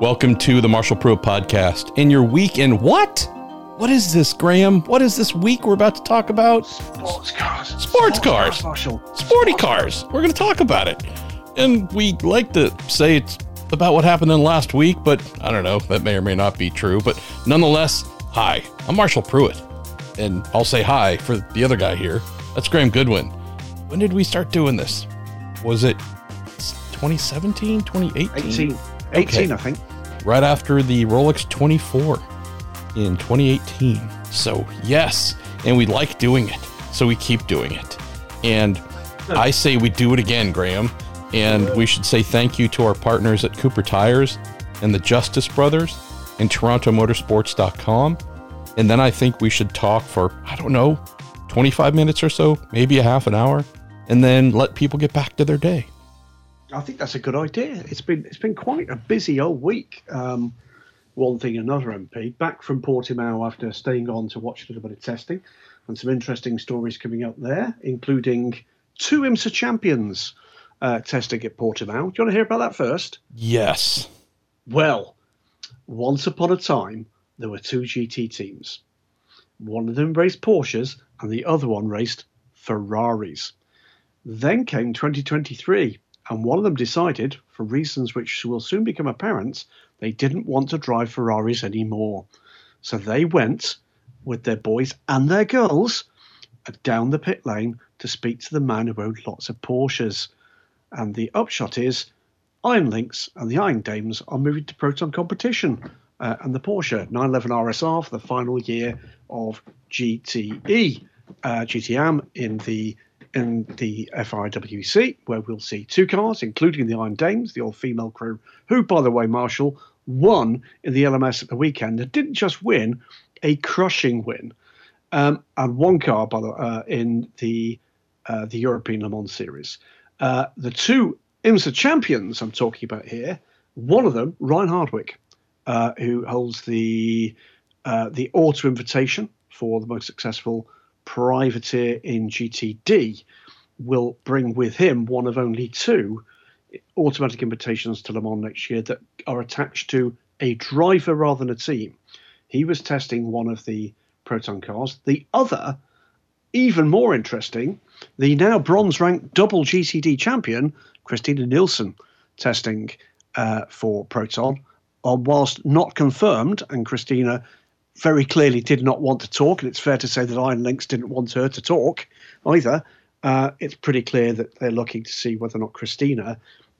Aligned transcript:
Welcome 0.00 0.34
to 0.38 0.60
the 0.60 0.68
Marshall 0.68 0.96
Pruett 0.96 1.22
podcast. 1.22 1.96
In 1.96 2.10
your 2.10 2.24
week 2.24 2.58
in 2.58 2.78
what? 2.78 3.30
What 3.76 3.90
is 3.90 4.12
this, 4.12 4.32
Graham? 4.32 4.80
What 4.82 5.00
is 5.00 5.16
this 5.16 5.32
week 5.34 5.64
we're 5.64 5.74
about 5.74 5.94
to 5.94 6.02
talk 6.02 6.30
about? 6.30 6.66
Sports 6.66 7.30
cars. 7.30 7.68
Sports 7.80 8.18
cars. 8.18 8.62
Marshall. 8.64 9.00
Sporty 9.14 9.54
cars. 9.54 10.04
We're 10.06 10.20
going 10.20 10.28
to 10.28 10.32
talk 10.32 10.58
about 10.58 10.88
it. 10.88 11.00
And 11.56 11.90
we 11.92 12.12
like 12.22 12.52
to 12.54 12.74
say 12.88 13.16
it's 13.18 13.38
about 13.72 13.94
what 13.94 14.04
happened 14.04 14.32
in 14.32 14.42
last 14.42 14.74
week, 14.74 14.96
but 15.04 15.22
I 15.40 15.52
don't 15.52 15.62
know. 15.62 15.78
That 15.78 16.02
may 16.02 16.16
or 16.16 16.22
may 16.22 16.34
not 16.34 16.58
be 16.58 16.70
true. 16.70 17.00
But 17.00 17.22
nonetheless, 17.46 18.04
hi, 18.30 18.64
I'm 18.88 18.96
Marshall 18.96 19.22
Pruett. 19.22 19.60
And 20.18 20.44
I'll 20.52 20.64
say 20.64 20.82
hi 20.82 21.18
for 21.18 21.36
the 21.36 21.62
other 21.62 21.76
guy 21.76 21.94
here. 21.94 22.20
That's 22.56 22.66
Graham 22.66 22.90
Goodwin. 22.90 23.26
When 23.88 24.00
did 24.00 24.12
we 24.12 24.24
start 24.24 24.50
doing 24.50 24.74
this? 24.74 25.06
Was 25.64 25.84
it 25.84 25.98
2017, 26.92 27.82
2018? 27.82 28.68
18. 28.70 28.78
18, 29.16 29.52
I 29.52 29.56
think. 29.56 29.78
right 30.24 30.42
after 30.42 30.82
the 30.82 31.04
Rolex 31.06 31.48
24 31.48 32.16
in 32.96 33.16
2018. 33.16 34.00
So, 34.30 34.66
yes, 34.82 35.34
and 35.64 35.76
we 35.76 35.86
like 35.86 36.18
doing 36.18 36.48
it. 36.48 36.60
So 36.92 37.06
we 37.06 37.16
keep 37.16 37.46
doing 37.46 37.72
it. 37.72 37.98
And 38.42 38.80
I 39.30 39.50
say 39.50 39.76
we 39.76 39.88
do 39.90 40.12
it 40.12 40.20
again, 40.20 40.52
Graham. 40.52 40.90
And 41.32 41.68
we 41.74 41.86
should 41.86 42.06
say 42.06 42.22
thank 42.22 42.58
you 42.58 42.68
to 42.68 42.84
our 42.84 42.94
partners 42.94 43.44
at 43.44 43.56
Cooper 43.58 43.82
Tires 43.82 44.38
and 44.82 44.94
the 44.94 45.00
Justice 45.00 45.48
Brothers 45.48 45.96
and 46.38 46.48
TorontoMotorsports.com. 46.50 48.18
And 48.76 48.90
then 48.90 49.00
I 49.00 49.10
think 49.10 49.40
we 49.40 49.50
should 49.50 49.74
talk 49.74 50.02
for, 50.02 50.32
I 50.46 50.56
don't 50.56 50.72
know, 50.72 50.98
25 51.48 51.94
minutes 51.94 52.22
or 52.22 52.28
so, 52.28 52.58
maybe 52.72 52.98
a 52.98 53.02
half 53.02 53.26
an 53.26 53.34
hour, 53.34 53.64
and 54.08 54.22
then 54.22 54.50
let 54.50 54.74
people 54.74 54.98
get 54.98 55.12
back 55.12 55.36
to 55.36 55.44
their 55.44 55.56
day. 55.56 55.86
I 56.72 56.80
think 56.80 56.98
that's 56.98 57.14
a 57.14 57.18
good 57.18 57.36
idea. 57.36 57.82
It's 57.88 58.00
been 58.00 58.24
it's 58.26 58.38
been 58.38 58.54
quite 58.54 58.90
a 58.90 58.96
busy 58.96 59.40
old 59.40 59.62
week. 59.62 60.02
Um, 60.10 60.54
one 61.14 61.38
thing, 61.38 61.56
another 61.56 61.86
MP 61.86 62.36
back 62.36 62.62
from 62.62 62.82
Portimao 62.82 63.46
after 63.46 63.72
staying 63.72 64.08
on 64.08 64.28
to 64.30 64.40
watch 64.40 64.64
a 64.64 64.72
little 64.72 64.82
bit 64.88 64.96
of 64.96 65.02
testing, 65.02 65.42
and 65.86 65.98
some 65.98 66.10
interesting 66.10 66.58
stories 66.58 66.98
coming 66.98 67.22
up 67.22 67.34
there, 67.38 67.76
including 67.82 68.56
two 68.98 69.22
IMSA 69.22 69.52
champions 69.52 70.34
uh, 70.82 71.00
testing 71.00 71.44
at 71.44 71.56
Portimao. 71.56 71.86
Do 71.86 71.92
you 71.92 72.00
want 72.00 72.16
to 72.16 72.32
hear 72.32 72.42
about 72.42 72.58
that 72.58 72.76
first? 72.76 73.18
Yes. 73.34 74.08
Well, 74.66 75.16
once 75.86 76.26
upon 76.26 76.50
a 76.50 76.56
time, 76.56 77.06
there 77.38 77.50
were 77.50 77.58
two 77.58 77.82
GT 77.82 78.30
teams. 78.34 78.80
One 79.58 79.88
of 79.88 79.94
them 79.94 80.12
raced 80.14 80.40
Porsches, 80.40 80.96
and 81.20 81.30
the 81.30 81.44
other 81.44 81.68
one 81.68 81.86
raced 81.86 82.24
Ferraris. 82.54 83.52
Then 84.24 84.64
came 84.64 84.92
2023, 84.94 85.98
and 86.30 86.44
one 86.44 86.58
of 86.58 86.64
them 86.64 86.74
decided, 86.74 87.36
for 87.48 87.64
reasons 87.64 88.14
which 88.14 88.44
will 88.44 88.60
soon 88.60 88.84
become 88.84 89.06
apparent, 89.06 89.64
they 89.98 90.10
didn't 90.10 90.46
want 90.46 90.70
to 90.70 90.78
drive 90.78 91.12
Ferraris 91.12 91.64
anymore. 91.64 92.24
So 92.80 92.98
they 92.98 93.24
went 93.24 93.76
with 94.24 94.42
their 94.42 94.56
boys 94.56 94.94
and 95.08 95.28
their 95.28 95.44
girls 95.44 96.04
uh, 96.66 96.72
down 96.82 97.10
the 97.10 97.18
pit 97.18 97.44
lane 97.44 97.78
to 97.98 98.08
speak 98.08 98.40
to 98.40 98.54
the 98.54 98.60
man 98.60 98.86
who 98.86 99.02
owned 99.02 99.26
lots 99.26 99.48
of 99.48 99.60
Porsches. 99.60 100.28
And 100.92 101.14
the 101.14 101.30
upshot 101.34 101.76
is 101.78 102.06
Iron 102.64 102.90
Lynx 102.90 103.28
and 103.36 103.50
the 103.50 103.58
Iron 103.58 103.80
Dames 103.82 104.22
are 104.26 104.38
moving 104.38 104.64
to 104.64 104.74
Proton 104.74 105.12
competition. 105.12 105.90
Uh, 106.20 106.36
and 106.40 106.54
the 106.54 106.60
Porsche 106.60 107.10
911 107.10 107.50
RSR 107.50 108.04
for 108.04 108.10
the 108.10 108.26
final 108.26 108.58
year 108.60 108.98
of 109.28 109.60
GTE, 109.90 111.06
uh, 111.42 111.48
GTM 111.48 112.26
in 112.34 112.58
the 112.58 112.96
in 113.34 113.64
the 113.76 114.08
FIWC, 114.14 115.16
where 115.26 115.40
we'll 115.40 115.60
see 115.60 115.84
two 115.84 116.06
cars, 116.06 116.42
including 116.42 116.86
the 116.86 116.96
Iron 116.96 117.14
Dames, 117.14 117.52
the 117.52 117.60
all 117.60 117.72
female 117.72 118.10
crew, 118.10 118.38
who, 118.68 118.82
by 118.82 119.02
the 119.02 119.10
way, 119.10 119.26
Marshall, 119.26 119.80
won 120.06 120.62
in 120.82 120.92
the 120.92 121.04
LMS 121.04 121.42
at 121.42 121.48
the 121.48 121.56
weekend 121.56 122.00
and 122.00 122.12
didn't 122.12 122.34
just 122.34 122.62
win, 122.62 123.00
a 123.42 123.56
crushing 123.56 124.24
win. 124.24 124.52
Um, 125.12 125.44
and 125.56 125.76
one 125.76 125.98
car, 125.98 126.26
by 126.26 126.40
the 126.40 126.48
uh, 126.48 126.82
in 126.86 127.28
the 127.38 127.78
uh, 128.26 128.46
the 128.46 128.58
European 128.58 129.02
Le 129.02 129.10
Mans 129.10 129.30
series. 129.30 129.78
Uh, 130.18 130.46
the 130.56 130.70
two 130.70 131.18
IMSA 131.44 131.74
champions 131.74 132.40
I'm 132.40 132.50
talking 132.50 132.86
about 132.86 133.04
here, 133.04 133.38
one 133.74 134.06
of 134.06 134.14
them, 134.14 134.34
Ryan 134.40 134.68
Hardwick, 134.68 135.20
uh, 135.66 135.92
who 135.98 136.24
holds 136.24 136.62
the 136.62 137.34
uh, 137.84 138.08
the 138.08 138.30
Auto 138.32 138.66
Invitation 138.66 139.28
for 139.50 139.80
the 139.80 139.86
most 139.86 140.06
successful 140.06 140.68
privateer 141.04 142.00
in 142.02 142.28
GTD, 142.28 143.24
will 143.78 144.16
bring 144.24 144.54
with 144.54 144.76
him 144.76 145.06
one 145.06 145.26
of 145.26 145.38
only 145.38 145.68
two 145.68 146.24
automatic 146.96 147.42
invitations 147.42 148.02
to 148.02 148.12
Le 148.12 148.20
Mans 148.20 148.42
next 148.42 148.70
year 148.70 148.82
that 148.82 149.00
are 149.26 149.40
attached 149.40 149.90
to 149.90 150.16
a 150.40 150.54
driver 150.54 151.14
rather 151.14 151.40
than 151.40 151.50
a 151.50 151.54
team. 151.54 151.94
He 152.48 152.64
was 152.64 152.80
testing 152.80 153.30
one 153.30 153.48
of 153.48 153.64
the 153.64 153.92
Proton 154.24 154.60
cars. 154.60 155.00
The 155.04 155.26
other, 155.34 155.76
even 156.52 156.88
more 156.88 157.14
interesting, 157.14 157.80
the 158.18 158.34
now 158.36 158.58
bronze 158.58 159.00
ranked 159.00 159.34
double 159.34 159.64
GTD 159.64 160.18
champion, 160.18 160.72
Christina 161.04 161.46
Nielsen, 161.46 161.94
testing 162.36 162.90
uh, 163.34 163.62
for 163.68 164.04
Proton. 164.06 164.60
Uh, 165.04 165.16
whilst 165.16 165.64
not 165.66 165.94
confirmed, 165.94 166.62
and 166.70 166.86
Christina 166.86 167.44
very 167.96 168.24
clearly 168.24 168.60
did 168.60 168.82
not 168.82 169.00
want 169.00 169.20
to 169.20 169.30
talk, 169.30 169.62
and 169.62 169.68
it's 169.70 169.78
fair 169.80 169.96
to 169.98 170.08
say 170.08 170.24
that 170.24 170.38
Iron 170.38 170.62
Lynx 170.62 170.86
didn't 170.86 171.08
want 171.10 171.32
her 171.32 171.48
to 171.48 171.60
talk 171.62 172.06
either. 172.46 172.82
Uh, 173.22 173.52
it's 173.60 173.74
pretty 173.74 174.02
clear 174.02 174.32
that 174.32 174.58
they're 174.58 174.70
looking 174.70 175.02
to 175.04 175.12
see 175.12 175.36
whether 175.36 175.56
or 175.56 175.60
not 175.60 175.72
Christina 175.72 176.38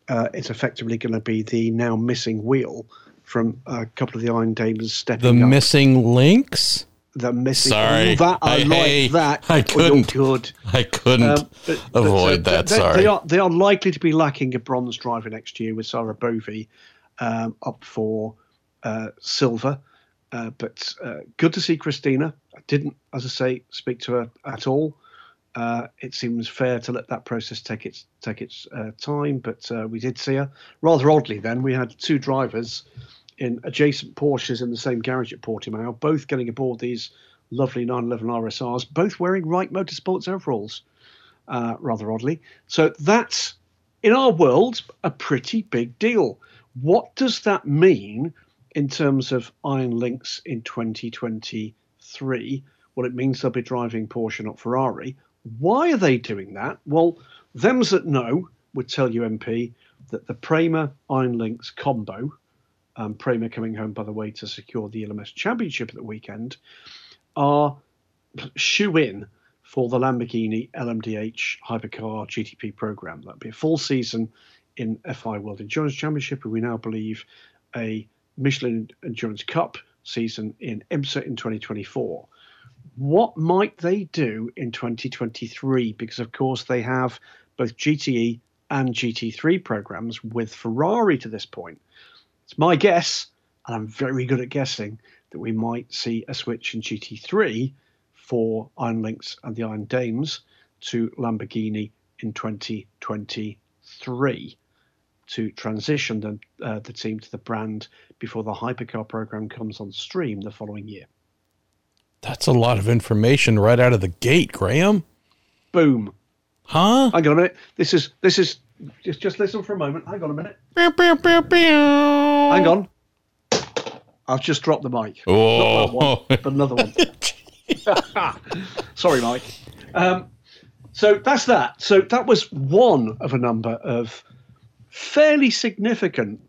uh, 0.09 0.29
is 0.35 0.51
effectively 0.51 0.99
going 0.99 1.13
to 1.15 1.21
be 1.21 1.43
the 1.43 1.71
now 1.71 1.97
missing 1.97 2.45
wheel 2.45 2.85
from 3.23 3.61
a 3.67 3.87
couple 3.87 4.17
of 4.17 4.23
the 4.27 4.31
Iron 4.33 4.53
Dames 4.53 4.93
stepping 4.93 5.39
The 5.39 5.45
up. 5.45 5.49
missing 5.51 6.15
links? 6.15 6.87
the 7.17 7.33
missing. 7.33 7.71
Sorry. 7.71 8.11
Oh, 8.13 8.15
that 8.17 8.39
I 8.43 8.59
Hey, 8.59 8.65
like 8.65 8.79
hey, 8.83 9.09
that. 9.09 9.45
I 9.49 9.63
couldn't. 9.63 10.13
good. 10.13 10.51
I 10.73 10.83
couldn't 10.83 11.29
Um, 11.39 11.49
but- 11.65 11.81
but, 11.93 12.05
avoid 12.07 12.41
uh, 12.49 12.51
that. 12.51 12.67
They, 12.67 12.77
Sorry. 12.77 12.97
They 13.03 13.07
are, 13.07 13.23
they 13.25 13.39
are 13.39 13.49
likely 13.49 13.93
to 13.93 14.01
be 14.01 14.11
lacking 14.13 14.53
a 14.57 14.59
bronze 14.59 14.97
driver 14.97 15.31
next 15.31 15.61
year 15.61 15.77
with 15.77 15.87
Sarah 15.87 16.13
Bovy 16.13 16.69
um, 17.21 17.55
up 17.63 17.85
for 17.85 18.35
uh, 18.83 19.11
silver. 19.21 19.79
Uh, 20.35 20.51
but 20.59 20.93
uh, 21.05 21.19
good 21.37 21.53
to 21.53 21.61
see 21.61 21.77
Christina. 21.77 22.35
I 22.57 22.61
didn't, 22.67 22.97
as 23.13 23.25
I 23.25 23.29
say, 23.29 23.63
speak 23.71 24.01
to 24.01 24.13
her 24.15 24.31
at 24.45 24.67
all. 24.67 24.97
Uh, 25.55 25.87
it 26.01 26.13
seems 26.13 26.49
fair 26.49 26.81
to 26.81 26.91
let 26.91 27.07
that 27.07 27.25
process 27.25 27.61
take 27.61 27.87
its 27.87 28.07
take 28.21 28.43
its 28.43 28.67
uh, 28.77 28.91
time, 29.01 29.39
but 29.39 29.71
uh, 29.71 29.87
we 29.87 30.01
did 30.01 30.19
see 30.19 30.35
her. 30.35 30.51
Rather 30.81 31.09
oddly, 31.09 31.39
then 31.39 31.63
we 31.63 31.73
had 31.73 31.97
two 32.01 32.19
drivers 32.19 32.83
in 33.39 33.61
adjacent 33.63 34.17
Porsches 34.17 34.61
in 34.61 34.71
the 34.71 34.77
same 34.77 34.99
garage 35.01 35.33
at 35.33 35.41
Portimao, 35.41 36.01
both 36.01 36.27
getting 36.27 36.49
aboard 36.49 36.81
these 36.81 37.11
lovely 37.53 37.85
911 37.85 38.27
RSRs, 38.27 38.91
both 38.91 39.21
wearing 39.21 39.47
Wright 39.47 39.73
Motorsports 39.73 40.27
overalls 40.27 40.83
uh, 41.47 41.77
rather 41.79 42.11
oddly. 42.11 42.43
So 42.67 42.93
that's, 42.99 43.55
in 44.03 44.13
our 44.13 44.33
world, 44.33 44.83
a 45.05 45.13
pretty 45.13 45.63
big 45.63 45.97
deal. 46.01 46.41
What 46.81 47.15
does 47.15 47.43
that 47.43 47.65
mean 47.65 48.35
in 48.75 48.89
terms 48.89 49.33
of 49.33 49.53
Iron 49.65 49.93
Lynx 49.93 50.43
in 50.45 50.63
2023? 50.63 52.65
Well, 52.95 53.07
it 53.07 53.15
means 53.15 53.41
they'll 53.41 53.51
be 53.51 53.63
driving 53.63 54.09
Porsche, 54.09 54.45
not 54.45 54.59
Ferrari. 54.59 55.17
Why 55.59 55.93
are 55.93 55.97
they 55.97 56.19
doing 56.19 56.55
that? 56.55 56.79
Well, 56.87 57.19
thems 57.55 57.91
that 57.91 58.07
know 58.07 58.49
would 58.75 58.89
tell 58.89 59.13
you, 59.13 59.23
MP, 59.23 59.73
that 60.11 60.27
the 60.27 60.35
Prema 60.35 60.93
Iron 61.09 61.39
Lynx 61.39 61.71
combo, 61.71 62.35
um, 62.97 63.15
Prema 63.15 63.49
coming 63.49 63.75
home, 63.75 63.93
by 63.93 64.03
the 64.03 64.13
way, 64.13 64.31
to 64.33 64.47
secure 64.47 64.89
the 64.89 65.07
LMS 65.07 65.35
Championship 65.35 65.91
at 65.91 65.95
the 65.95 66.03
weekend, 66.03 66.57
are 67.37 67.77
shoe 68.57 68.97
in 68.97 69.27
for 69.63 69.89
the 69.89 69.99
Lamborghini 69.99 70.71
LMDH 70.73 71.59
Hypercar 71.67 72.29
GTP 72.29 72.75
program. 72.75 73.23
That'll 73.23 73.39
be 73.39 73.49
a 73.49 73.53
full 73.53 73.79
season 73.79 74.31
in 74.77 74.99
FI 75.13 75.39
World 75.39 75.61
Endurance 75.61 75.95
Championship, 75.95 76.45
and 76.45 76.53
we 76.53 76.61
now 76.61 76.77
believe 76.77 77.25
a 77.77 78.07
Michelin 78.37 78.91
Endurance 79.05 79.43
Cup 79.43 79.79
season 80.03 80.55
in 80.61 80.85
IMSA 80.91 81.25
in 81.25 81.37
2024. 81.37 82.27
What 82.97 83.37
might 83.37 83.77
they 83.79 84.05
do 84.05 84.51
in 84.57 84.73
2023? 84.73 85.93
Because, 85.93 86.19
of 86.19 86.33
course, 86.33 86.65
they 86.65 86.83
have 86.83 87.19
both 87.57 87.77
GTE 87.77 88.41
and 88.71 88.95
GT3 88.95 89.65
programs 89.65 90.23
with 90.23 90.55
Ferrari 90.55 91.19
to 91.19 91.29
this 91.29 91.47
point. 91.47 91.81
It's 92.45 92.59
my 92.59 92.77
guess, 92.77 93.27
and 93.67 93.77
I'm 93.77 93.87
very 93.87 94.27
good 94.27 94.41
at 94.41 94.49
guessing, 94.49 94.99
that 95.31 95.39
we 95.39 95.53
might 95.53 95.93
see 95.93 96.25
a 96.29 96.35
switch 96.35 96.75
in 96.75 96.81
GT3 96.81 97.73
for 98.13 98.71
Iron 98.79 99.03
Lynx 99.03 99.37
and 99.43 99.57
the 99.57 99.65
Iron 99.65 99.85
Dames 99.85 100.41
to 100.81 101.11
Lamborghini 101.19 101.91
in 102.21 102.33
2023 102.33 104.59
to 105.27 105.51
transition 105.53 106.21
the, 106.21 106.39
uh, 106.65 106.79
the 106.81 106.93
team 106.93 107.21
to 107.21 107.31
the 107.31 107.39
brand 107.39 107.89
before 108.19 108.43
the 108.43 108.53
hypercar 108.53 109.07
program 109.07 109.49
comes 109.49 109.81
on 109.81 109.93
stream 109.93 110.41
the 110.41 110.51
following 110.51 110.89
year. 110.89 111.05
That's 112.21 112.47
a 112.47 112.53
lot 112.53 112.79
of 112.79 112.89
information 112.89 113.59
right 113.59 113.79
out 113.79 113.93
of 113.93 114.01
the 114.01 114.09
gate, 114.09 114.53
Graham. 114.53 115.05
Boom. 115.73 116.15
Huh? 116.65 117.11
Hang 117.11 117.27
on 117.27 117.33
a 117.33 117.37
minute. 117.37 117.57
This 117.77 117.93
is 117.93 118.11
this 118.23 118.39
is 118.39 118.57
just 119.03 119.21
just 119.21 119.39
listen 119.39 119.63
for 119.63 119.75
a 119.75 119.79
moment. 119.79 120.07
Hang 120.09 120.23
on 120.23 120.31
a 120.31 120.35
minute. 120.35 120.57
Hang 120.75 120.87
Hang 122.53 122.67
on. 122.67 122.89
I've 124.27 124.41
just 124.41 124.63
dropped 124.63 124.83
the 124.83 124.91
mic. 124.91 125.23
Oh. 125.27 125.93
One, 125.93 126.19
but 126.29 126.47
another 126.47 126.77
one. 126.77 126.95
Sorry, 128.95 129.21
Mike. 129.21 129.43
Um, 129.95 130.31
so 130.93 131.15
that's 131.15 131.47
that. 131.47 131.81
So 131.83 132.01
that 132.01 132.27
was 132.27 132.51
one 132.51 133.17
of 133.21 133.35
a 133.35 133.39
number 133.39 133.71
of 133.71 134.25
fairly 134.95 135.51
significant, 135.51 136.41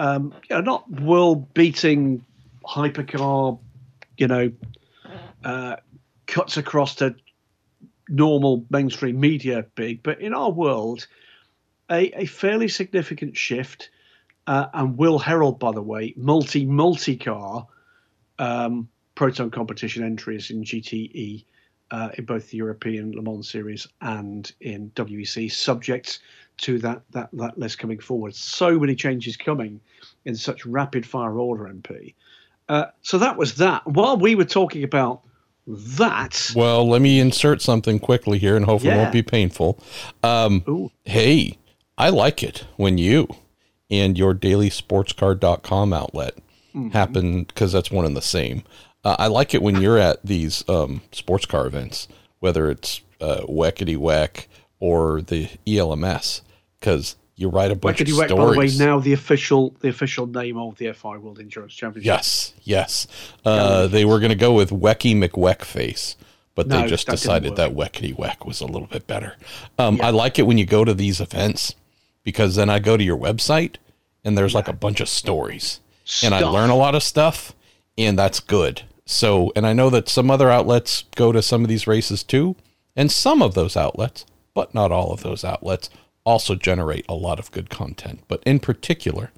um, 0.00 0.34
you 0.50 0.56
know, 0.56 0.60
not 0.60 0.90
world-beating 0.90 2.24
hypercar, 2.64 3.60
you 4.18 4.26
know, 4.26 4.50
uh, 5.44 5.76
cuts 6.26 6.56
across 6.56 6.96
to 6.96 7.14
normal 8.08 8.66
mainstream 8.70 9.20
media 9.20 9.64
big, 9.76 10.02
but 10.02 10.20
in 10.20 10.34
our 10.34 10.50
world, 10.50 11.06
a, 11.88 12.22
a 12.22 12.26
fairly 12.26 12.66
significant 12.66 13.36
shift. 13.36 13.88
Uh, 14.48 14.66
and 14.74 14.96
will 14.96 15.18
herald, 15.18 15.58
by 15.58 15.72
the 15.72 15.82
way, 15.82 16.12
multi 16.16 16.64
multi 16.64 17.16
car 17.16 17.66
um, 18.38 18.88
proton 19.14 19.50
competition 19.50 20.04
entries 20.04 20.50
in 20.50 20.62
GTE 20.62 21.44
uh, 21.90 22.10
in 22.16 22.24
both 22.24 22.50
the 22.50 22.56
European 22.56 23.12
Le 23.12 23.22
Mans 23.22 23.48
Series 23.48 23.88
and 24.00 24.52
in 24.60 24.90
WEC, 24.94 25.50
subject 25.50 26.20
to 26.58 26.78
that, 26.78 27.02
that, 27.10 27.28
that 27.34 27.58
list 27.58 27.78
coming 27.78 27.98
forward. 27.98 28.34
So 28.34 28.78
many 28.78 28.94
changes 28.94 29.36
coming 29.36 29.80
in 30.24 30.34
such 30.34 30.66
rapid 30.66 31.06
fire 31.06 31.38
order, 31.38 31.64
MP. 31.64 32.14
Uh, 32.68 32.86
so 33.02 33.18
that 33.18 33.36
was 33.36 33.56
that. 33.56 33.86
While 33.86 34.16
we 34.16 34.34
were 34.34 34.44
talking 34.44 34.82
about 34.82 35.22
that. 35.66 36.52
Well, 36.54 36.88
let 36.88 37.02
me 37.02 37.20
insert 37.20 37.62
something 37.62 37.98
quickly 37.98 38.38
here 38.38 38.56
and 38.56 38.64
hopefully 38.64 38.92
it 38.92 38.96
won't 38.96 39.12
be 39.12 39.22
painful. 39.22 39.78
Um, 40.22 40.90
hey, 41.04 41.58
I 41.98 42.10
like 42.10 42.42
it 42.42 42.64
when 42.76 42.98
you 42.98 43.28
and 43.90 44.16
your 44.18 44.34
dailysportscar.com 44.34 45.92
outlet 45.92 46.38
Mm-hmm. 46.76 46.90
happen 46.90 47.44
because 47.44 47.72
that's 47.72 47.90
one 47.90 48.04
and 48.04 48.14
the 48.14 48.20
same. 48.20 48.62
Uh, 49.02 49.16
I 49.18 49.28
like 49.28 49.54
it 49.54 49.62
when 49.62 49.80
you're 49.80 49.96
at 49.96 50.18
these 50.22 50.62
um, 50.68 51.00
sports 51.10 51.46
car 51.46 51.66
events, 51.66 52.06
whether 52.40 52.70
it's 52.70 53.00
uh, 53.18 53.46
Weckety 53.48 53.96
Weck 53.96 54.46
or 54.78 55.22
the 55.22 55.48
ELMS, 55.66 56.42
because 56.86 57.16
you 57.34 57.48
write 57.48 57.72
a 57.72 57.74
bunch 57.74 58.00
of 58.00 58.08
Wack, 58.16 58.28
by 58.28 58.52
the 58.52 58.58
way, 58.58 58.70
now 58.78 59.00
the 59.00 59.12
official 59.12 59.74
the 59.80 59.88
official 59.88 60.26
name 60.26 60.56
of 60.56 60.78
the 60.78 60.92
FI 60.92 61.16
World 61.18 61.40
Endurance 61.40 61.74
Championship. 61.74 62.06
Yes, 62.06 62.54
yes. 62.62 63.08
Uh, 63.44 63.88
they 63.88 64.04
were 64.04 64.20
going 64.20 64.30
to 64.30 64.36
go 64.36 64.52
with 64.52 64.70
Wecky 64.70 65.14
McWeckface, 65.14 66.14
but 66.54 66.68
they 66.68 66.86
just 66.86 67.06
that 67.06 67.12
decided 67.12 67.56
that 67.56 67.74
Weckety 67.74 68.16
Weck 68.16 68.46
was 68.46 68.60
a 68.60 68.66
little 68.66 68.86
bit 68.86 69.08
better. 69.08 69.36
Um, 69.78 70.00
I 70.00 70.10
like 70.10 70.38
it 70.38 70.44
when 70.44 70.58
you 70.58 70.64
go 70.64 70.84
to 70.84 70.94
these 70.94 71.20
events 71.20 71.74
because 72.22 72.54
then 72.54 72.70
I 72.70 72.78
go 72.78 72.96
to 72.96 73.04
your 73.04 73.18
website 73.18 73.76
and 74.24 74.38
there's 74.38 74.54
like 74.54 74.68
a 74.68 74.72
bunch 74.72 75.00
of 75.00 75.08
stories 75.08 75.80
and 76.22 76.34
I 76.34 76.40
learn 76.44 76.70
a 76.70 76.76
lot 76.76 76.94
of 76.94 77.02
stuff 77.02 77.52
and 77.98 78.16
that's 78.16 78.38
good. 78.38 78.82
So, 79.04 79.52
and 79.56 79.66
I 79.66 79.72
know 79.72 79.90
that 79.90 80.08
some 80.08 80.30
other 80.30 80.50
outlets 80.50 81.04
go 81.16 81.32
to 81.32 81.42
some 81.42 81.62
of 81.62 81.68
these 81.68 81.86
races 81.86 82.22
too, 82.22 82.56
and 82.96 83.10
some 83.10 83.42
of 83.42 83.54
those 83.54 83.76
outlets, 83.76 84.24
but 84.54 84.74
not 84.74 84.90
all 84.90 85.12
of 85.12 85.22
those 85.22 85.44
outlets, 85.44 85.90
also 86.26 86.54
generate 86.56 87.06
a 87.08 87.14
lot 87.14 87.38
of 87.38 87.50
good 87.52 87.70
content. 87.70 88.20
But 88.28 88.42
in 88.44 88.58
particular, 88.58 89.30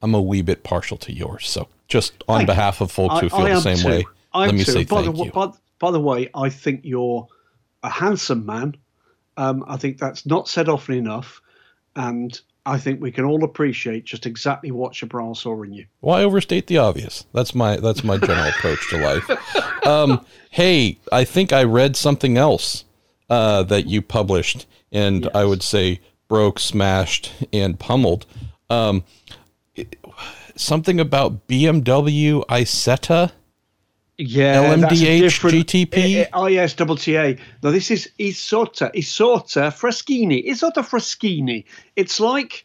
I'm 0.00 0.14
a 0.14 0.20
wee 0.20 0.42
bit 0.42 0.64
partial 0.64 0.96
to 0.96 1.12
yours. 1.12 1.48
So, 1.48 1.68
just 1.86 2.24
on 2.26 2.38
Thank 2.38 2.48
behalf 2.48 2.80
of 2.80 2.90
folks 2.90 3.20
who 3.20 3.28
feel 3.28 3.40
I 3.40 3.50
the 3.50 3.60
same 3.60 3.76
too. 3.76 3.88
way, 3.88 4.04
I 4.32 4.46
let 4.46 4.54
me 4.54 4.64
too. 4.64 4.72
say 4.72 4.84
by 4.84 5.02
thank 5.02 5.16
the, 5.16 5.24
you. 5.24 5.30
By, 5.30 5.50
by 5.78 5.90
the 5.92 6.00
way, 6.00 6.28
I 6.34 6.48
think 6.48 6.80
you're 6.82 7.28
a 7.82 7.90
handsome 7.90 8.44
man. 8.44 8.76
Um, 9.36 9.64
I 9.68 9.76
think 9.76 9.98
that's 9.98 10.26
not 10.26 10.48
said 10.48 10.68
often 10.68 10.96
enough, 10.96 11.40
and 11.94 12.38
I 12.64 12.78
think 12.78 13.00
we 13.00 13.10
can 13.10 13.24
all 13.24 13.44
appreciate 13.44 14.04
just 14.04 14.26
exactly 14.26 14.70
what 14.70 14.92
Chabral 14.92 15.36
saw 15.36 15.62
in 15.62 15.72
you. 15.72 15.86
Why 16.00 16.22
overstate 16.22 16.66
the 16.66 16.78
obvious? 16.78 17.24
That's 17.32 17.54
my 17.54 17.76
that's 17.76 18.04
my 18.04 18.18
general 18.18 18.48
approach 18.48 18.88
to 18.90 18.98
life. 18.98 19.86
Um, 19.86 20.24
hey, 20.50 20.98
I 21.10 21.24
think 21.24 21.52
I 21.52 21.64
read 21.64 21.96
something 21.96 22.36
else 22.36 22.84
uh, 23.28 23.64
that 23.64 23.86
you 23.86 24.00
published, 24.00 24.66
and 24.92 25.28
I 25.34 25.44
would 25.44 25.62
say 25.62 26.00
broke, 26.32 26.58
smashed, 26.58 27.30
and 27.52 27.78
pummeled. 27.78 28.24
Um, 28.70 29.04
it- 29.76 29.96
something 30.56 30.98
about 30.98 31.46
BMW 31.46 32.42
Isetta. 32.46 33.32
Yeah, 34.16 34.74
LMDH 34.74 35.28
GTP? 35.28 35.92
Eh, 35.92 36.20
eh, 36.22 36.26
ISWTA. 36.32 37.38
Now 37.62 37.70
this 37.70 37.90
is 37.90 38.10
Isotta, 38.18 38.90
Isotta 38.94 39.70
Fraschini, 39.70 40.48
Isotta 40.48 40.82
Fraschini. 40.82 41.64
It's 41.96 42.18
like, 42.18 42.64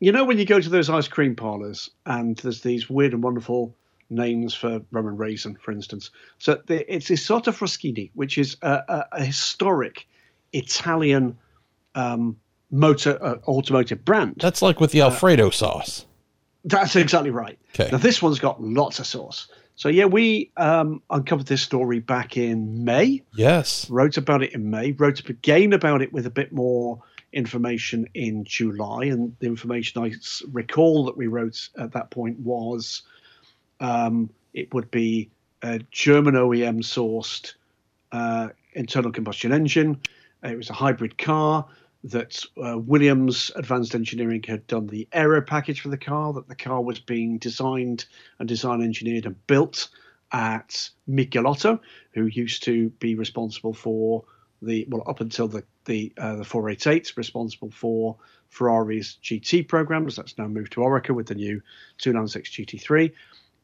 you 0.00 0.10
know, 0.10 0.24
when 0.24 0.38
you 0.38 0.46
go 0.46 0.58
to 0.58 0.70
those 0.70 0.88
ice 0.88 1.08
cream 1.08 1.36
parlors 1.36 1.90
and 2.06 2.38
there's 2.38 2.62
these 2.62 2.88
weird 2.88 3.12
and 3.12 3.22
wonderful 3.22 3.76
names 4.08 4.54
for 4.54 4.80
rum 4.90 5.06
and 5.06 5.18
raisin, 5.18 5.58
for 5.60 5.70
instance. 5.70 6.10
So 6.38 6.62
the, 6.66 6.90
it's 6.90 7.10
Isotta 7.10 7.52
Fraschini, 7.52 8.10
which 8.14 8.38
is 8.38 8.56
a, 8.62 8.82
a, 8.88 9.04
a 9.12 9.24
historic 9.24 10.08
Italian 10.54 11.36
um, 11.94 12.36
motor 12.72 13.18
uh, 13.22 13.36
automotive 13.46 14.04
brand. 14.04 14.36
That's 14.40 14.62
like 14.62 14.80
with 14.80 14.90
the 14.90 15.02
Alfredo 15.02 15.50
sauce. 15.50 16.06
That's 16.64 16.96
exactly 16.96 17.30
right. 17.30 17.58
'Kay. 17.72 17.90
Now 17.92 17.98
this 17.98 18.20
one's 18.20 18.40
got 18.40 18.60
lots 18.62 18.98
of 18.98 19.06
sauce. 19.06 19.48
So 19.76 19.88
yeah, 19.88 20.04
we 20.04 20.50
um, 20.56 21.02
uncovered 21.10 21.46
this 21.46 21.62
story 21.62 22.00
back 22.00 22.36
in 22.36 22.84
May. 22.84 23.22
Yes. 23.34 23.88
Wrote 23.88 24.16
about 24.16 24.42
it 24.42 24.52
in 24.52 24.70
May. 24.70 24.92
Wrote 24.92 25.20
up 25.20 25.28
again 25.28 25.72
about 25.72 26.02
it 26.02 26.12
with 26.12 26.26
a 26.26 26.30
bit 26.30 26.52
more 26.52 27.00
information 27.32 28.06
in 28.14 28.44
July. 28.44 29.04
And 29.04 29.34
the 29.40 29.46
information 29.46 30.02
I 30.02 30.12
recall 30.52 31.04
that 31.06 31.16
we 31.16 31.26
wrote 31.26 31.68
at 31.78 31.92
that 31.92 32.10
point 32.10 32.38
was 32.40 33.02
um, 33.80 34.30
it 34.52 34.72
would 34.74 34.90
be 34.90 35.30
a 35.62 35.78
German 35.90 36.34
OEM 36.34 36.80
sourced 36.80 37.54
uh, 38.12 38.50
internal 38.74 39.10
combustion 39.10 39.52
engine. 39.52 40.00
It 40.42 40.56
was 40.56 40.70
a 40.70 40.74
hybrid 40.74 41.16
car 41.18 41.66
that 42.04 42.44
uh, 42.62 42.78
Williams 42.78 43.50
Advanced 43.54 43.94
Engineering 43.94 44.42
had 44.46 44.66
done 44.66 44.86
the 44.86 45.08
aero 45.12 45.40
package 45.40 45.80
for 45.80 45.88
the 45.88 45.98
car, 45.98 46.32
that 46.32 46.48
the 46.48 46.54
car 46.54 46.82
was 46.82 46.98
being 46.98 47.38
designed 47.38 48.06
and 48.38 48.48
design 48.48 48.82
engineered 48.82 49.26
and 49.26 49.46
built 49.46 49.88
at 50.32 50.90
Michelotto, 51.08 51.78
who 52.12 52.26
used 52.26 52.64
to 52.64 52.90
be 52.90 53.14
responsible 53.14 53.74
for 53.74 54.24
the, 54.62 54.86
well, 54.88 55.02
up 55.06 55.20
until 55.20 55.46
the, 55.46 55.62
the, 55.84 56.12
uh, 56.18 56.36
the 56.36 56.44
488, 56.44 57.12
responsible 57.16 57.70
for 57.70 58.16
Ferrari's 58.48 59.18
GT 59.22 59.68
programs. 59.68 60.16
That's 60.16 60.36
now 60.38 60.48
moved 60.48 60.72
to 60.72 60.80
Oreca 60.80 61.14
with 61.14 61.26
the 61.26 61.34
new 61.34 61.60
296 61.98 62.50
GT3. 62.50 63.12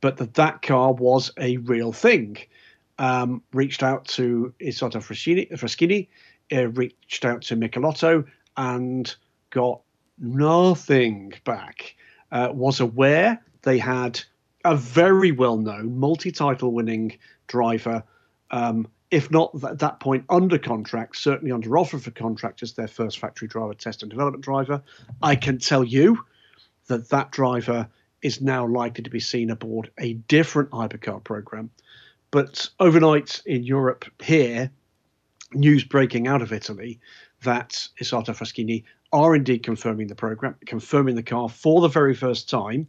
But 0.01 0.17
that 0.19 0.35
that 0.35 0.63
car 0.63 0.93
was 0.93 1.33
a 1.39 1.57
real 1.59 1.93
thing. 1.93 2.39
Um, 2.99 3.43
reached 3.53 3.83
out 3.83 4.07
to 4.09 4.53
Isotta 4.61 4.99
Fraschini, 4.99 5.51
Fraschini 5.53 6.09
uh, 6.53 6.69
reached 6.69 7.25
out 7.25 7.43
to 7.43 7.57
Michelotto 7.57 8.25
and 8.59 9.15
got 9.51 9.81
nothing 10.19 11.33
back. 11.45 11.95
Uh, 12.31 12.51
was 12.53 12.81
aware 12.81 13.43
they 13.63 13.79
had 13.79 14.21
a 14.67 14.77
very 14.77 15.33
well 15.33 15.57
known 15.57 15.99
multi 15.99 16.31
title 16.31 16.73
winning 16.73 17.17
driver, 17.47 18.03
um, 18.51 18.87
if 19.11 19.31
not 19.31 19.51
at 19.65 19.79
that 19.79 20.01
point 20.01 20.25
under 20.29 20.59
contract, 20.59 21.17
certainly 21.17 21.53
under 21.53 21.79
offer 21.79 21.99
for 21.99 22.11
contract 22.11 22.63
as 22.63 22.75
their 22.75 22.89
first 22.89 23.19
factory 23.19 23.49
driver, 23.49 23.73
test 23.73 24.03
and 24.03 24.11
development 24.11 24.45
driver. 24.45 24.83
I 25.23 25.37
can 25.37 25.59
tell 25.59 25.85
you 25.85 26.19
that 26.89 27.09
that 27.09 27.31
driver 27.31 27.89
is 28.21 28.43
now 28.43 28.67
likely 28.67 29.05
to 29.05 29.11
be 29.11 29.21
seen 29.21 29.49
aboard 29.49 29.91
a 29.99 30.15
different 30.15 30.71
hypercar 30.71 31.23
program. 31.25 31.71
But 32.31 32.69
overnight 32.79 33.41
in 33.47 33.63
Europe, 33.63 34.05
here, 34.21 34.71
news 35.55 35.85
breaking 35.85 36.27
out 36.27 36.43
of 36.43 36.53
Italy 36.53 37.01
that 37.43 37.89
Isotta 38.01 38.35
Fraschini 38.35 38.85
are 39.13 39.35
indeed 39.35 39.63
confirming 39.63 40.07
the 40.07 40.15
program, 40.15 40.55
confirming 40.67 41.15
the 41.15 41.23
car 41.23 41.49
for 41.49 41.81
the 41.81 41.89
very 41.89 42.15
first 42.15 42.49
time, 42.49 42.89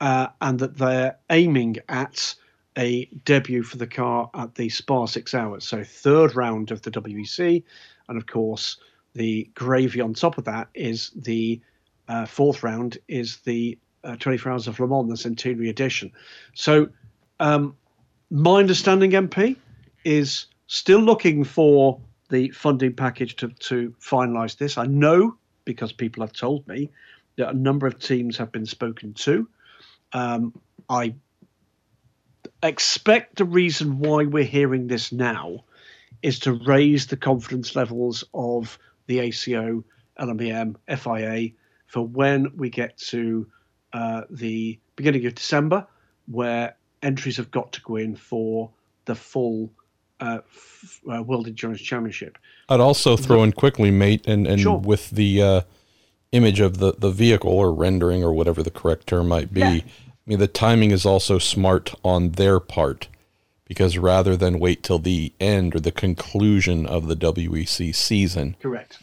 uh, 0.00 0.28
and 0.40 0.58
that 0.58 0.78
they're 0.78 1.16
aiming 1.30 1.76
at 1.88 2.34
a 2.78 3.04
debut 3.24 3.62
for 3.62 3.76
the 3.76 3.86
car 3.86 4.30
at 4.34 4.54
the 4.54 4.68
Spa 4.68 5.04
Six 5.04 5.34
Hours, 5.34 5.64
so 5.64 5.84
third 5.84 6.34
round 6.34 6.70
of 6.70 6.82
the 6.82 6.90
WEC, 6.90 7.62
and 8.08 8.18
of 8.18 8.26
course 8.26 8.78
the 9.14 9.50
gravy 9.54 10.00
on 10.00 10.14
top 10.14 10.38
of 10.38 10.44
that 10.44 10.68
is 10.74 11.10
the 11.10 11.60
uh, 12.08 12.24
fourth 12.24 12.62
round 12.62 12.98
is 13.08 13.38
the 13.38 13.78
uh, 14.04 14.16
24 14.16 14.52
Hours 14.52 14.68
of 14.68 14.80
Le 14.80 14.86
Mans, 14.88 15.08
the 15.08 15.16
Centenary 15.16 15.68
Edition. 15.68 16.10
So 16.54 16.88
um, 17.40 17.76
my 18.30 18.58
understanding, 18.58 19.12
MP, 19.12 19.56
is 20.04 20.46
still 20.66 21.00
looking 21.00 21.44
for 21.44 22.00
the 22.32 22.50
funding 22.50 22.94
package 22.94 23.36
to, 23.36 23.48
to 23.48 23.94
finalise 24.00 24.56
this. 24.56 24.78
I 24.78 24.86
know 24.86 25.36
because 25.66 25.92
people 25.92 26.22
have 26.22 26.32
told 26.32 26.66
me 26.66 26.90
that 27.36 27.50
a 27.50 27.56
number 27.56 27.86
of 27.86 27.98
teams 27.98 28.38
have 28.38 28.50
been 28.50 28.66
spoken 28.66 29.12
to. 29.14 29.46
Um, 30.14 30.58
I 30.88 31.14
expect 32.62 33.36
the 33.36 33.44
reason 33.44 33.98
why 33.98 34.24
we're 34.24 34.44
hearing 34.44 34.86
this 34.86 35.12
now 35.12 35.64
is 36.22 36.38
to 36.40 36.54
raise 36.54 37.06
the 37.06 37.16
confidence 37.16 37.76
levels 37.76 38.24
of 38.32 38.78
the 39.06 39.18
ACO, 39.18 39.84
LMBM, 40.18 40.76
FIA 40.96 41.50
for 41.86 42.06
when 42.06 42.50
we 42.56 42.70
get 42.70 42.96
to 42.96 43.46
uh, 43.92 44.22
the 44.30 44.78
beginning 44.96 45.26
of 45.26 45.34
December, 45.34 45.86
where 46.26 46.76
entries 47.02 47.36
have 47.36 47.50
got 47.50 47.72
to 47.72 47.82
go 47.82 47.96
in 47.96 48.16
for 48.16 48.70
the 49.04 49.14
full 49.14 49.70
uh, 50.22 50.40
uh, 51.12 51.22
World 51.22 51.46
Endurance 51.46 51.80
Championship. 51.80 52.38
I'd 52.68 52.80
also 52.80 53.16
throw 53.16 53.42
in 53.42 53.52
quickly, 53.52 53.90
mate, 53.90 54.26
and, 54.26 54.46
and 54.46 54.60
Sure. 54.60 54.78
with 54.78 55.10
the 55.10 55.42
uh, 55.42 55.60
image 56.32 56.60
of 56.60 56.78
the, 56.78 56.92
the 56.92 57.10
vehicle 57.10 57.50
or 57.50 57.72
rendering 57.74 58.22
or 58.24 58.32
whatever 58.32 58.62
the 58.62 58.70
correct 58.70 59.06
term 59.06 59.28
might 59.28 59.52
be. 59.52 59.60
Yeah. 59.60 59.68
I 59.68 59.82
mean, 60.26 60.38
the 60.38 60.46
timing 60.46 60.92
is 60.92 61.04
also 61.04 61.38
smart 61.38 61.94
on 62.04 62.32
their 62.32 62.60
part 62.60 63.08
because 63.66 63.98
rather 63.98 64.36
than 64.36 64.60
wait 64.60 64.82
till 64.82 64.98
the 64.98 65.32
end 65.40 65.74
or 65.74 65.80
the 65.80 65.92
conclusion 65.92 66.86
of 66.86 67.08
the 67.08 67.16
WEC 67.16 67.94
season, 67.94 68.56
Correct. 68.60 68.98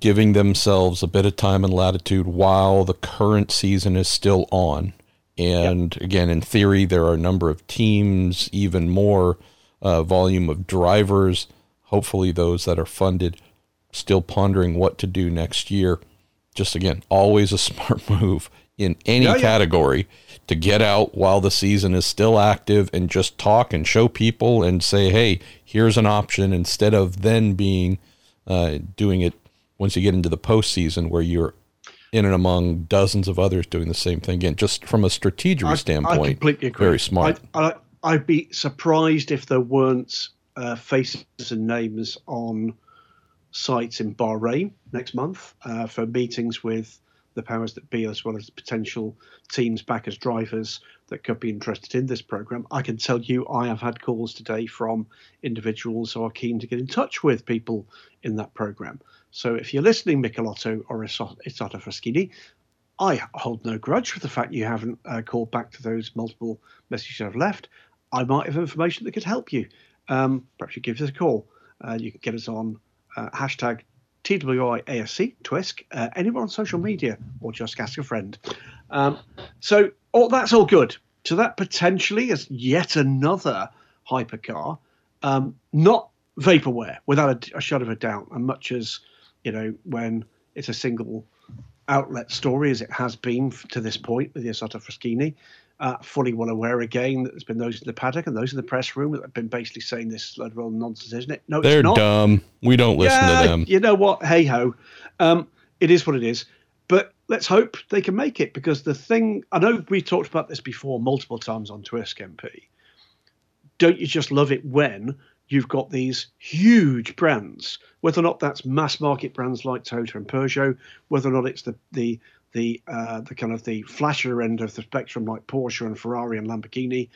giving 0.00 0.32
themselves 0.32 1.02
a 1.02 1.06
bit 1.06 1.26
of 1.26 1.36
time 1.36 1.64
and 1.64 1.72
latitude 1.74 2.26
while 2.26 2.84
the 2.84 2.94
current 2.94 3.50
season 3.50 3.96
is 3.96 4.08
still 4.08 4.46
on. 4.50 4.94
And 5.36 6.00
again, 6.00 6.30
in 6.30 6.40
theory, 6.40 6.84
there 6.84 7.04
are 7.04 7.14
a 7.14 7.18
number 7.18 7.50
of 7.50 7.66
teams, 7.66 8.48
even 8.52 8.88
more 8.88 9.36
uh, 9.82 10.02
volume 10.02 10.48
of 10.48 10.66
drivers, 10.66 11.46
hopefully 11.84 12.32
those 12.32 12.64
that 12.64 12.78
are 12.78 12.86
funded, 12.86 13.36
still 13.92 14.22
pondering 14.22 14.76
what 14.76 14.96
to 14.98 15.06
do 15.06 15.30
next 15.30 15.70
year. 15.70 16.00
Just 16.54 16.74
again, 16.74 17.02
always 17.08 17.52
a 17.52 17.58
smart 17.68 18.08
move 18.08 18.48
in 18.78 18.96
any 19.04 19.26
Yeah, 19.26 19.34
yeah. 19.36 19.40
category 19.40 20.08
to 20.46 20.54
get 20.54 20.80
out 20.82 21.14
while 21.14 21.40
the 21.40 21.50
season 21.50 21.94
is 21.94 22.04
still 22.06 22.38
active 22.38 22.90
and 22.92 23.08
just 23.10 23.38
talk 23.38 23.72
and 23.72 23.86
show 23.86 24.08
people 24.08 24.62
and 24.62 24.82
say, 24.82 25.10
hey, 25.10 25.40
here's 25.64 25.96
an 25.98 26.06
option 26.06 26.52
instead 26.52 26.94
of 26.94 27.22
then 27.22 27.52
being 27.54 27.98
uh, 28.46 28.78
doing 28.96 29.20
it 29.20 29.34
once 29.78 29.94
you 29.94 30.02
get 30.02 30.14
into 30.14 30.28
the 30.28 30.38
postseason 30.38 31.10
where 31.10 31.22
you're 31.22 31.54
in 32.12 32.24
and 32.24 32.34
among 32.34 32.82
dozens 32.84 33.28
of 33.28 33.38
others 33.38 33.66
doing 33.66 33.88
the 33.88 33.94
same 33.94 34.20
thing. 34.20 34.34
Again, 34.36 34.56
just 34.56 34.84
from 34.84 35.04
a 35.04 35.10
strategic 35.10 35.66
I- 35.66 35.72
I 35.72 35.74
standpoint, 35.76 36.40
completely 36.40 36.68
agree. 36.68 36.86
very 36.86 36.98
smart. 36.98 37.40
I, 37.54 37.74
I'd 38.04 38.26
be 38.26 38.48
surprised 38.52 39.30
if 39.30 39.46
there 39.46 39.60
weren't 39.60 40.28
uh, 40.56 40.76
faces 40.76 41.24
and 41.50 41.66
names 41.66 42.18
on 42.26 42.74
sites 43.52 44.00
in 44.00 44.14
Bahrain 44.14 44.72
next 44.92 45.14
month 45.14 45.54
uh, 45.64 45.86
for 45.86 46.06
meetings 46.06 46.64
with 46.64 46.98
the 47.34 47.42
powers 47.42 47.74
that 47.74 47.88
be, 47.90 48.04
as 48.04 48.24
well 48.24 48.36
as 48.36 48.50
potential 48.50 49.16
teams 49.50 49.82
back 49.82 50.08
as 50.08 50.18
drivers 50.18 50.80
that 51.08 51.24
could 51.24 51.40
be 51.40 51.48
interested 51.48 51.94
in 51.94 52.06
this 52.06 52.22
program. 52.22 52.66
I 52.70 52.82
can 52.82 52.96
tell 52.96 53.20
you, 53.20 53.46
I 53.48 53.68
have 53.68 53.80
had 53.80 54.02
calls 54.02 54.34
today 54.34 54.66
from 54.66 55.06
individuals 55.42 56.12
who 56.12 56.24
are 56.24 56.30
keen 56.30 56.58
to 56.58 56.66
get 56.66 56.78
in 56.78 56.86
touch 56.86 57.22
with 57.22 57.46
people 57.46 57.86
in 58.22 58.36
that 58.36 58.52
program. 58.54 59.00
So 59.30 59.54
if 59.54 59.72
you're 59.72 59.82
listening, 59.82 60.22
Michelotto 60.22 60.82
or 60.88 60.98
Isotta 60.98 61.80
Fraschini, 61.80 62.30
I 62.98 63.22
hold 63.34 63.64
no 63.64 63.78
grudge 63.78 64.10
for 64.12 64.20
the 64.20 64.28
fact 64.28 64.52
you 64.52 64.64
haven't 64.64 64.98
uh, 65.06 65.22
called 65.22 65.50
back 65.50 65.70
to 65.72 65.82
those 65.82 66.12
multiple 66.14 66.60
messages 66.90 67.20
I've 67.20 67.36
left. 67.36 67.68
I 68.12 68.24
might 68.24 68.46
have 68.46 68.56
information 68.56 69.04
that 69.04 69.12
could 69.12 69.24
help 69.24 69.52
you. 69.52 69.68
Um, 70.08 70.46
perhaps 70.58 70.76
you 70.76 70.82
give 70.82 71.00
us 71.00 71.08
a 71.08 71.12
call. 71.12 71.48
Uh, 71.80 71.98
you 72.00 72.10
can 72.10 72.20
get 72.22 72.34
us 72.34 72.48
on 72.48 72.78
uh, 73.16 73.30
hashtag 73.30 73.80
TWIASC, 74.24 75.34
TWISC, 75.42 75.84
uh, 75.92 76.08
anywhere 76.14 76.42
on 76.42 76.48
social 76.48 76.78
media, 76.78 77.18
or 77.40 77.52
just 77.52 77.78
ask 77.80 77.98
a 77.98 78.02
friend. 78.02 78.38
Um, 78.90 79.18
so 79.60 79.90
all, 80.12 80.28
that's 80.28 80.52
all 80.52 80.66
good. 80.66 80.96
So 81.24 81.36
that 81.36 81.56
potentially 81.56 82.30
is 82.30 82.50
yet 82.50 82.96
another 82.96 83.68
hypercar, 84.08 84.78
um, 85.22 85.56
not 85.72 86.10
vaporware, 86.38 86.98
without 87.06 87.50
a, 87.52 87.58
a 87.58 87.60
shadow 87.60 87.84
of 87.84 87.90
a 87.90 87.96
doubt. 87.96 88.28
And 88.32 88.44
much 88.44 88.72
as 88.72 89.00
you 89.44 89.52
know, 89.52 89.74
when 89.84 90.24
it's 90.54 90.68
a 90.68 90.74
single 90.74 91.24
outlet 91.88 92.30
story, 92.30 92.70
as 92.70 92.80
it 92.80 92.90
has 92.90 93.16
been 93.16 93.50
to 93.70 93.80
this 93.80 93.96
point 93.96 94.34
with 94.34 94.44
Isotta 94.44 94.80
Fraschini, 94.80 95.34
uh, 95.80 95.96
fully 96.02 96.32
well 96.32 96.48
aware 96.48 96.80
again 96.80 97.24
that 97.24 97.30
there's 97.30 97.44
been 97.44 97.58
those 97.58 97.80
in 97.80 97.86
the 97.86 97.92
paddock 97.92 98.26
and 98.26 98.36
those 98.36 98.52
in 98.52 98.56
the 98.56 98.62
press 98.62 98.96
room 98.96 99.12
that 99.12 99.22
have 99.22 99.34
been 99.34 99.48
basically 99.48 99.82
saying 99.82 100.08
this 100.08 100.38
load 100.38 100.52
of 100.52 100.58
old 100.58 100.74
nonsense, 100.74 101.12
isn't 101.12 101.30
it? 101.30 101.42
No, 101.48 101.60
They're 101.60 101.80
it's 101.80 101.84
not. 101.84 101.96
dumb. 101.96 102.42
We 102.62 102.76
don't 102.76 102.98
listen 102.98 103.18
yeah, 103.18 103.42
to 103.42 103.48
them. 103.48 103.64
You 103.66 103.80
know 103.80 103.94
what? 103.94 104.24
Hey 104.24 104.44
ho. 104.44 104.74
Um, 105.18 105.48
it 105.80 105.90
is 105.90 106.06
what 106.06 106.16
it 106.16 106.22
is. 106.22 106.44
But 106.88 107.12
let's 107.28 107.46
hope 107.46 107.76
they 107.88 108.02
can 108.02 108.14
make 108.14 108.38
it 108.38 108.54
because 108.54 108.82
the 108.82 108.94
thing 108.94 109.44
I 109.50 109.58
know 109.58 109.84
we 109.88 110.02
talked 110.02 110.28
about 110.28 110.48
this 110.48 110.60
before 110.60 111.00
multiple 111.00 111.38
times 111.38 111.70
on 111.70 111.82
Twisk 111.82 112.18
MP. 112.18 112.64
Don't 113.78 113.98
you 113.98 114.06
just 114.06 114.30
love 114.30 114.52
it 114.52 114.64
when 114.64 115.16
you've 115.48 115.68
got 115.68 115.90
these 115.90 116.28
huge 116.38 117.16
brands, 117.16 117.78
whether 118.00 118.20
or 118.20 118.22
not 118.22 118.40
that's 118.40 118.64
mass 118.64 119.00
market 119.00 119.34
brands 119.34 119.64
like 119.64 119.84
Toyota 119.84 120.14
and 120.16 120.28
Peugeot, 120.28 120.76
whether 121.08 121.28
or 121.28 121.32
not 121.32 121.46
it's 121.46 121.62
the 121.62 121.74
the 121.92 122.20
the 122.52 122.80
uh, 122.86 123.20
the 123.22 123.34
kind 123.34 123.52
of 123.52 123.64
the 123.64 123.82
flashier 123.84 124.44
end 124.44 124.60
of 124.60 124.74
the 124.74 124.82
spectrum 124.82 125.24
like 125.24 125.46
Porsche 125.46 125.86
and 125.86 125.98
Ferrari 125.98 126.38
and 126.38 126.46
Lamborghini. 126.46 127.08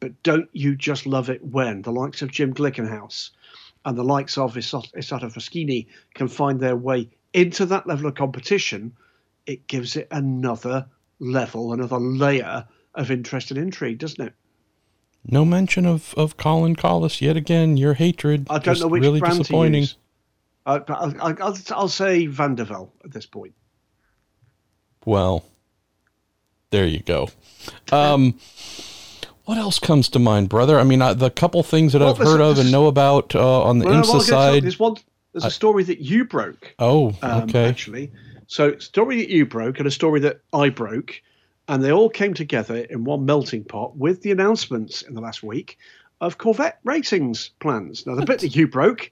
But 0.00 0.22
don't 0.22 0.48
you 0.52 0.74
just 0.74 1.06
love 1.06 1.30
it 1.30 1.44
when 1.44 1.82
the 1.82 1.92
likes 1.92 2.22
of 2.22 2.30
Jim 2.30 2.52
Glickenhaus 2.52 3.30
and 3.84 3.96
the 3.96 4.04
likes 4.04 4.36
of 4.36 4.54
Isotta 4.54 4.92
Isotta 4.94 5.32
Fraschini 5.32 5.86
can 6.14 6.28
find 6.28 6.60
their 6.60 6.76
way 6.76 7.08
into 7.32 7.66
that 7.66 7.86
level 7.86 8.06
of 8.06 8.14
competition, 8.14 8.92
it 9.46 9.66
gives 9.66 9.96
it 9.96 10.08
another 10.10 10.86
level, 11.18 11.72
another 11.72 11.98
layer 11.98 12.66
of 12.94 13.10
interest 13.10 13.50
and 13.50 13.58
intrigue, 13.58 13.98
doesn't 13.98 14.24
it? 14.24 14.34
No 15.24 15.44
mention 15.44 15.86
of, 15.86 16.14
of 16.16 16.36
Colin 16.36 16.74
Kolles 16.74 17.20
yet 17.20 17.36
again. 17.36 17.76
Your 17.76 17.94
hatred. 17.94 18.46
I 18.50 18.58
don't 18.58 18.80
know 18.80 18.88
which 18.88 19.02
really 19.02 19.20
brand 19.20 19.38
disappointing. 19.38 19.72
to 19.72 19.78
use. 19.78 19.96
Uh, 20.66 20.80
I'll, 20.88 21.14
I'll, 21.20 21.36
I'll, 21.42 21.58
I'll 21.70 21.88
say 21.88 22.26
Vandervelde 22.26 22.90
at 23.04 23.12
this 23.12 23.26
point. 23.26 23.54
Well, 25.04 25.44
there 26.70 26.86
you 26.86 27.00
go. 27.00 27.28
Um, 27.90 28.38
what 29.44 29.58
else 29.58 29.78
comes 29.78 30.08
to 30.10 30.18
mind, 30.18 30.48
brother? 30.48 30.78
I 30.78 30.84
mean, 30.84 31.02
I, 31.02 31.12
the 31.14 31.30
couple 31.30 31.62
things 31.62 31.92
that 31.92 32.00
Well, 32.00 32.10
I've 32.10 32.18
heard 32.18 32.40
of 32.40 32.58
and 32.58 32.70
know 32.70 32.86
about 32.86 33.34
uh, 33.34 33.62
on 33.62 33.78
the 33.78 33.86
Well, 33.86 34.02
IMSA 34.02 34.04
well, 34.04 34.12
I'll 34.14 34.18
get 34.20 34.24
to- 34.26 34.30
side. 34.30 34.62
There's 34.64 34.78
one. 34.78 34.96
There's 35.32 35.44
a 35.46 35.50
story 35.50 35.82
that 35.84 36.00
you 36.00 36.24
broke. 36.26 36.74
Oh, 36.78 37.14
um, 37.22 37.44
okay. 37.44 37.64
actually. 37.66 38.12
So, 38.48 38.78
story 38.78 39.16
that 39.16 39.30
you 39.30 39.46
broke 39.46 39.78
and 39.78 39.86
a 39.88 39.90
story 39.90 40.20
that 40.20 40.40
I 40.52 40.68
broke, 40.68 41.22
and 41.68 41.82
they 41.82 41.90
all 41.90 42.10
came 42.10 42.34
together 42.34 42.76
in 42.76 43.04
one 43.04 43.24
melting 43.24 43.64
pot 43.64 43.96
with 43.96 44.20
the 44.20 44.30
announcements 44.30 45.00
in 45.00 45.14
the 45.14 45.22
last 45.22 45.42
week 45.42 45.78
of 46.20 46.36
Corvette 46.36 46.80
Racing's 46.84 47.50
plans. 47.60 48.06
Now, 48.06 48.14
the 48.14 48.26
bit 48.26 48.40
that 48.40 48.54
you 48.54 48.68
broke 48.68 49.10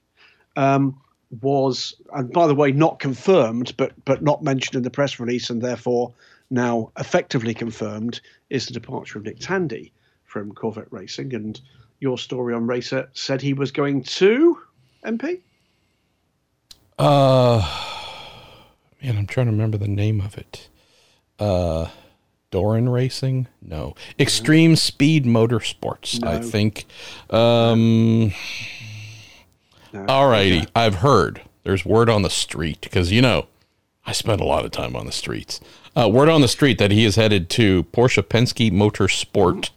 um, 0.55 1.01
was, 1.39 1.93
and 2.13 2.31
by 2.31 2.47
the 2.47 2.55
way, 2.55 2.71
not 2.71 2.99
confirmed, 2.99 3.73
but 3.77 3.93
but 4.05 4.21
not 4.21 4.43
mentioned 4.43 4.75
in 4.75 4.83
the 4.83 4.89
press 4.89 5.19
release, 5.19 5.49
and 5.49 5.61
therefore 5.61 6.13
now 6.49 6.91
effectively 6.99 7.53
confirmed, 7.53 8.19
is 8.49 8.65
the 8.65 8.73
departure 8.73 9.17
of 9.17 9.23
Nick 9.23 9.39
Tandy 9.39 9.93
from 10.25 10.51
Corvette 10.51 10.91
Racing. 10.91 11.33
And 11.33 11.59
your 11.99 12.17
story 12.17 12.53
on 12.53 12.67
Racer 12.67 13.09
said 13.13 13.41
he 13.41 13.53
was 13.53 13.71
going 13.71 14.03
to 14.03 14.57
MP. 15.05 15.39
Uh, 16.99 17.59
man, 19.01 19.17
I'm 19.17 19.27
trying 19.27 19.47
to 19.47 19.51
remember 19.51 19.77
the 19.77 19.87
name 19.87 20.19
of 20.19 20.37
it. 20.37 20.67
Uh, 21.39 21.87
Doran 22.51 22.89
Racing? 22.89 23.47
No, 23.61 23.95
Extreme 24.19 24.75
Speed 24.75 25.25
Motorsports. 25.25 26.23
I 26.23 26.39
think. 26.41 26.85
Um, 27.29 28.27
No. 28.27 28.33
Alrighty, 29.93 30.67
I've 30.75 30.95
heard. 30.95 31.41
There's 31.63 31.85
word 31.85 32.09
on 32.09 32.21
the 32.21 32.29
street 32.29 32.81
because 32.81 33.11
you 33.11 33.21
know 33.21 33.47
I 34.05 34.11
spend 34.13 34.41
a 34.41 34.45
lot 34.45 34.65
of 34.65 34.71
time 34.71 34.95
on 34.95 35.05
the 35.05 35.11
streets. 35.11 35.59
Uh, 35.95 36.09
word 36.09 36.29
on 36.29 36.41
the 36.41 36.47
street 36.47 36.77
that 36.79 36.91
he 36.91 37.03
is 37.05 37.15
headed 37.17 37.49
to 37.51 37.83
Porsche 37.85 38.23
Penske 38.23 38.71
Motorsport. 38.71 39.69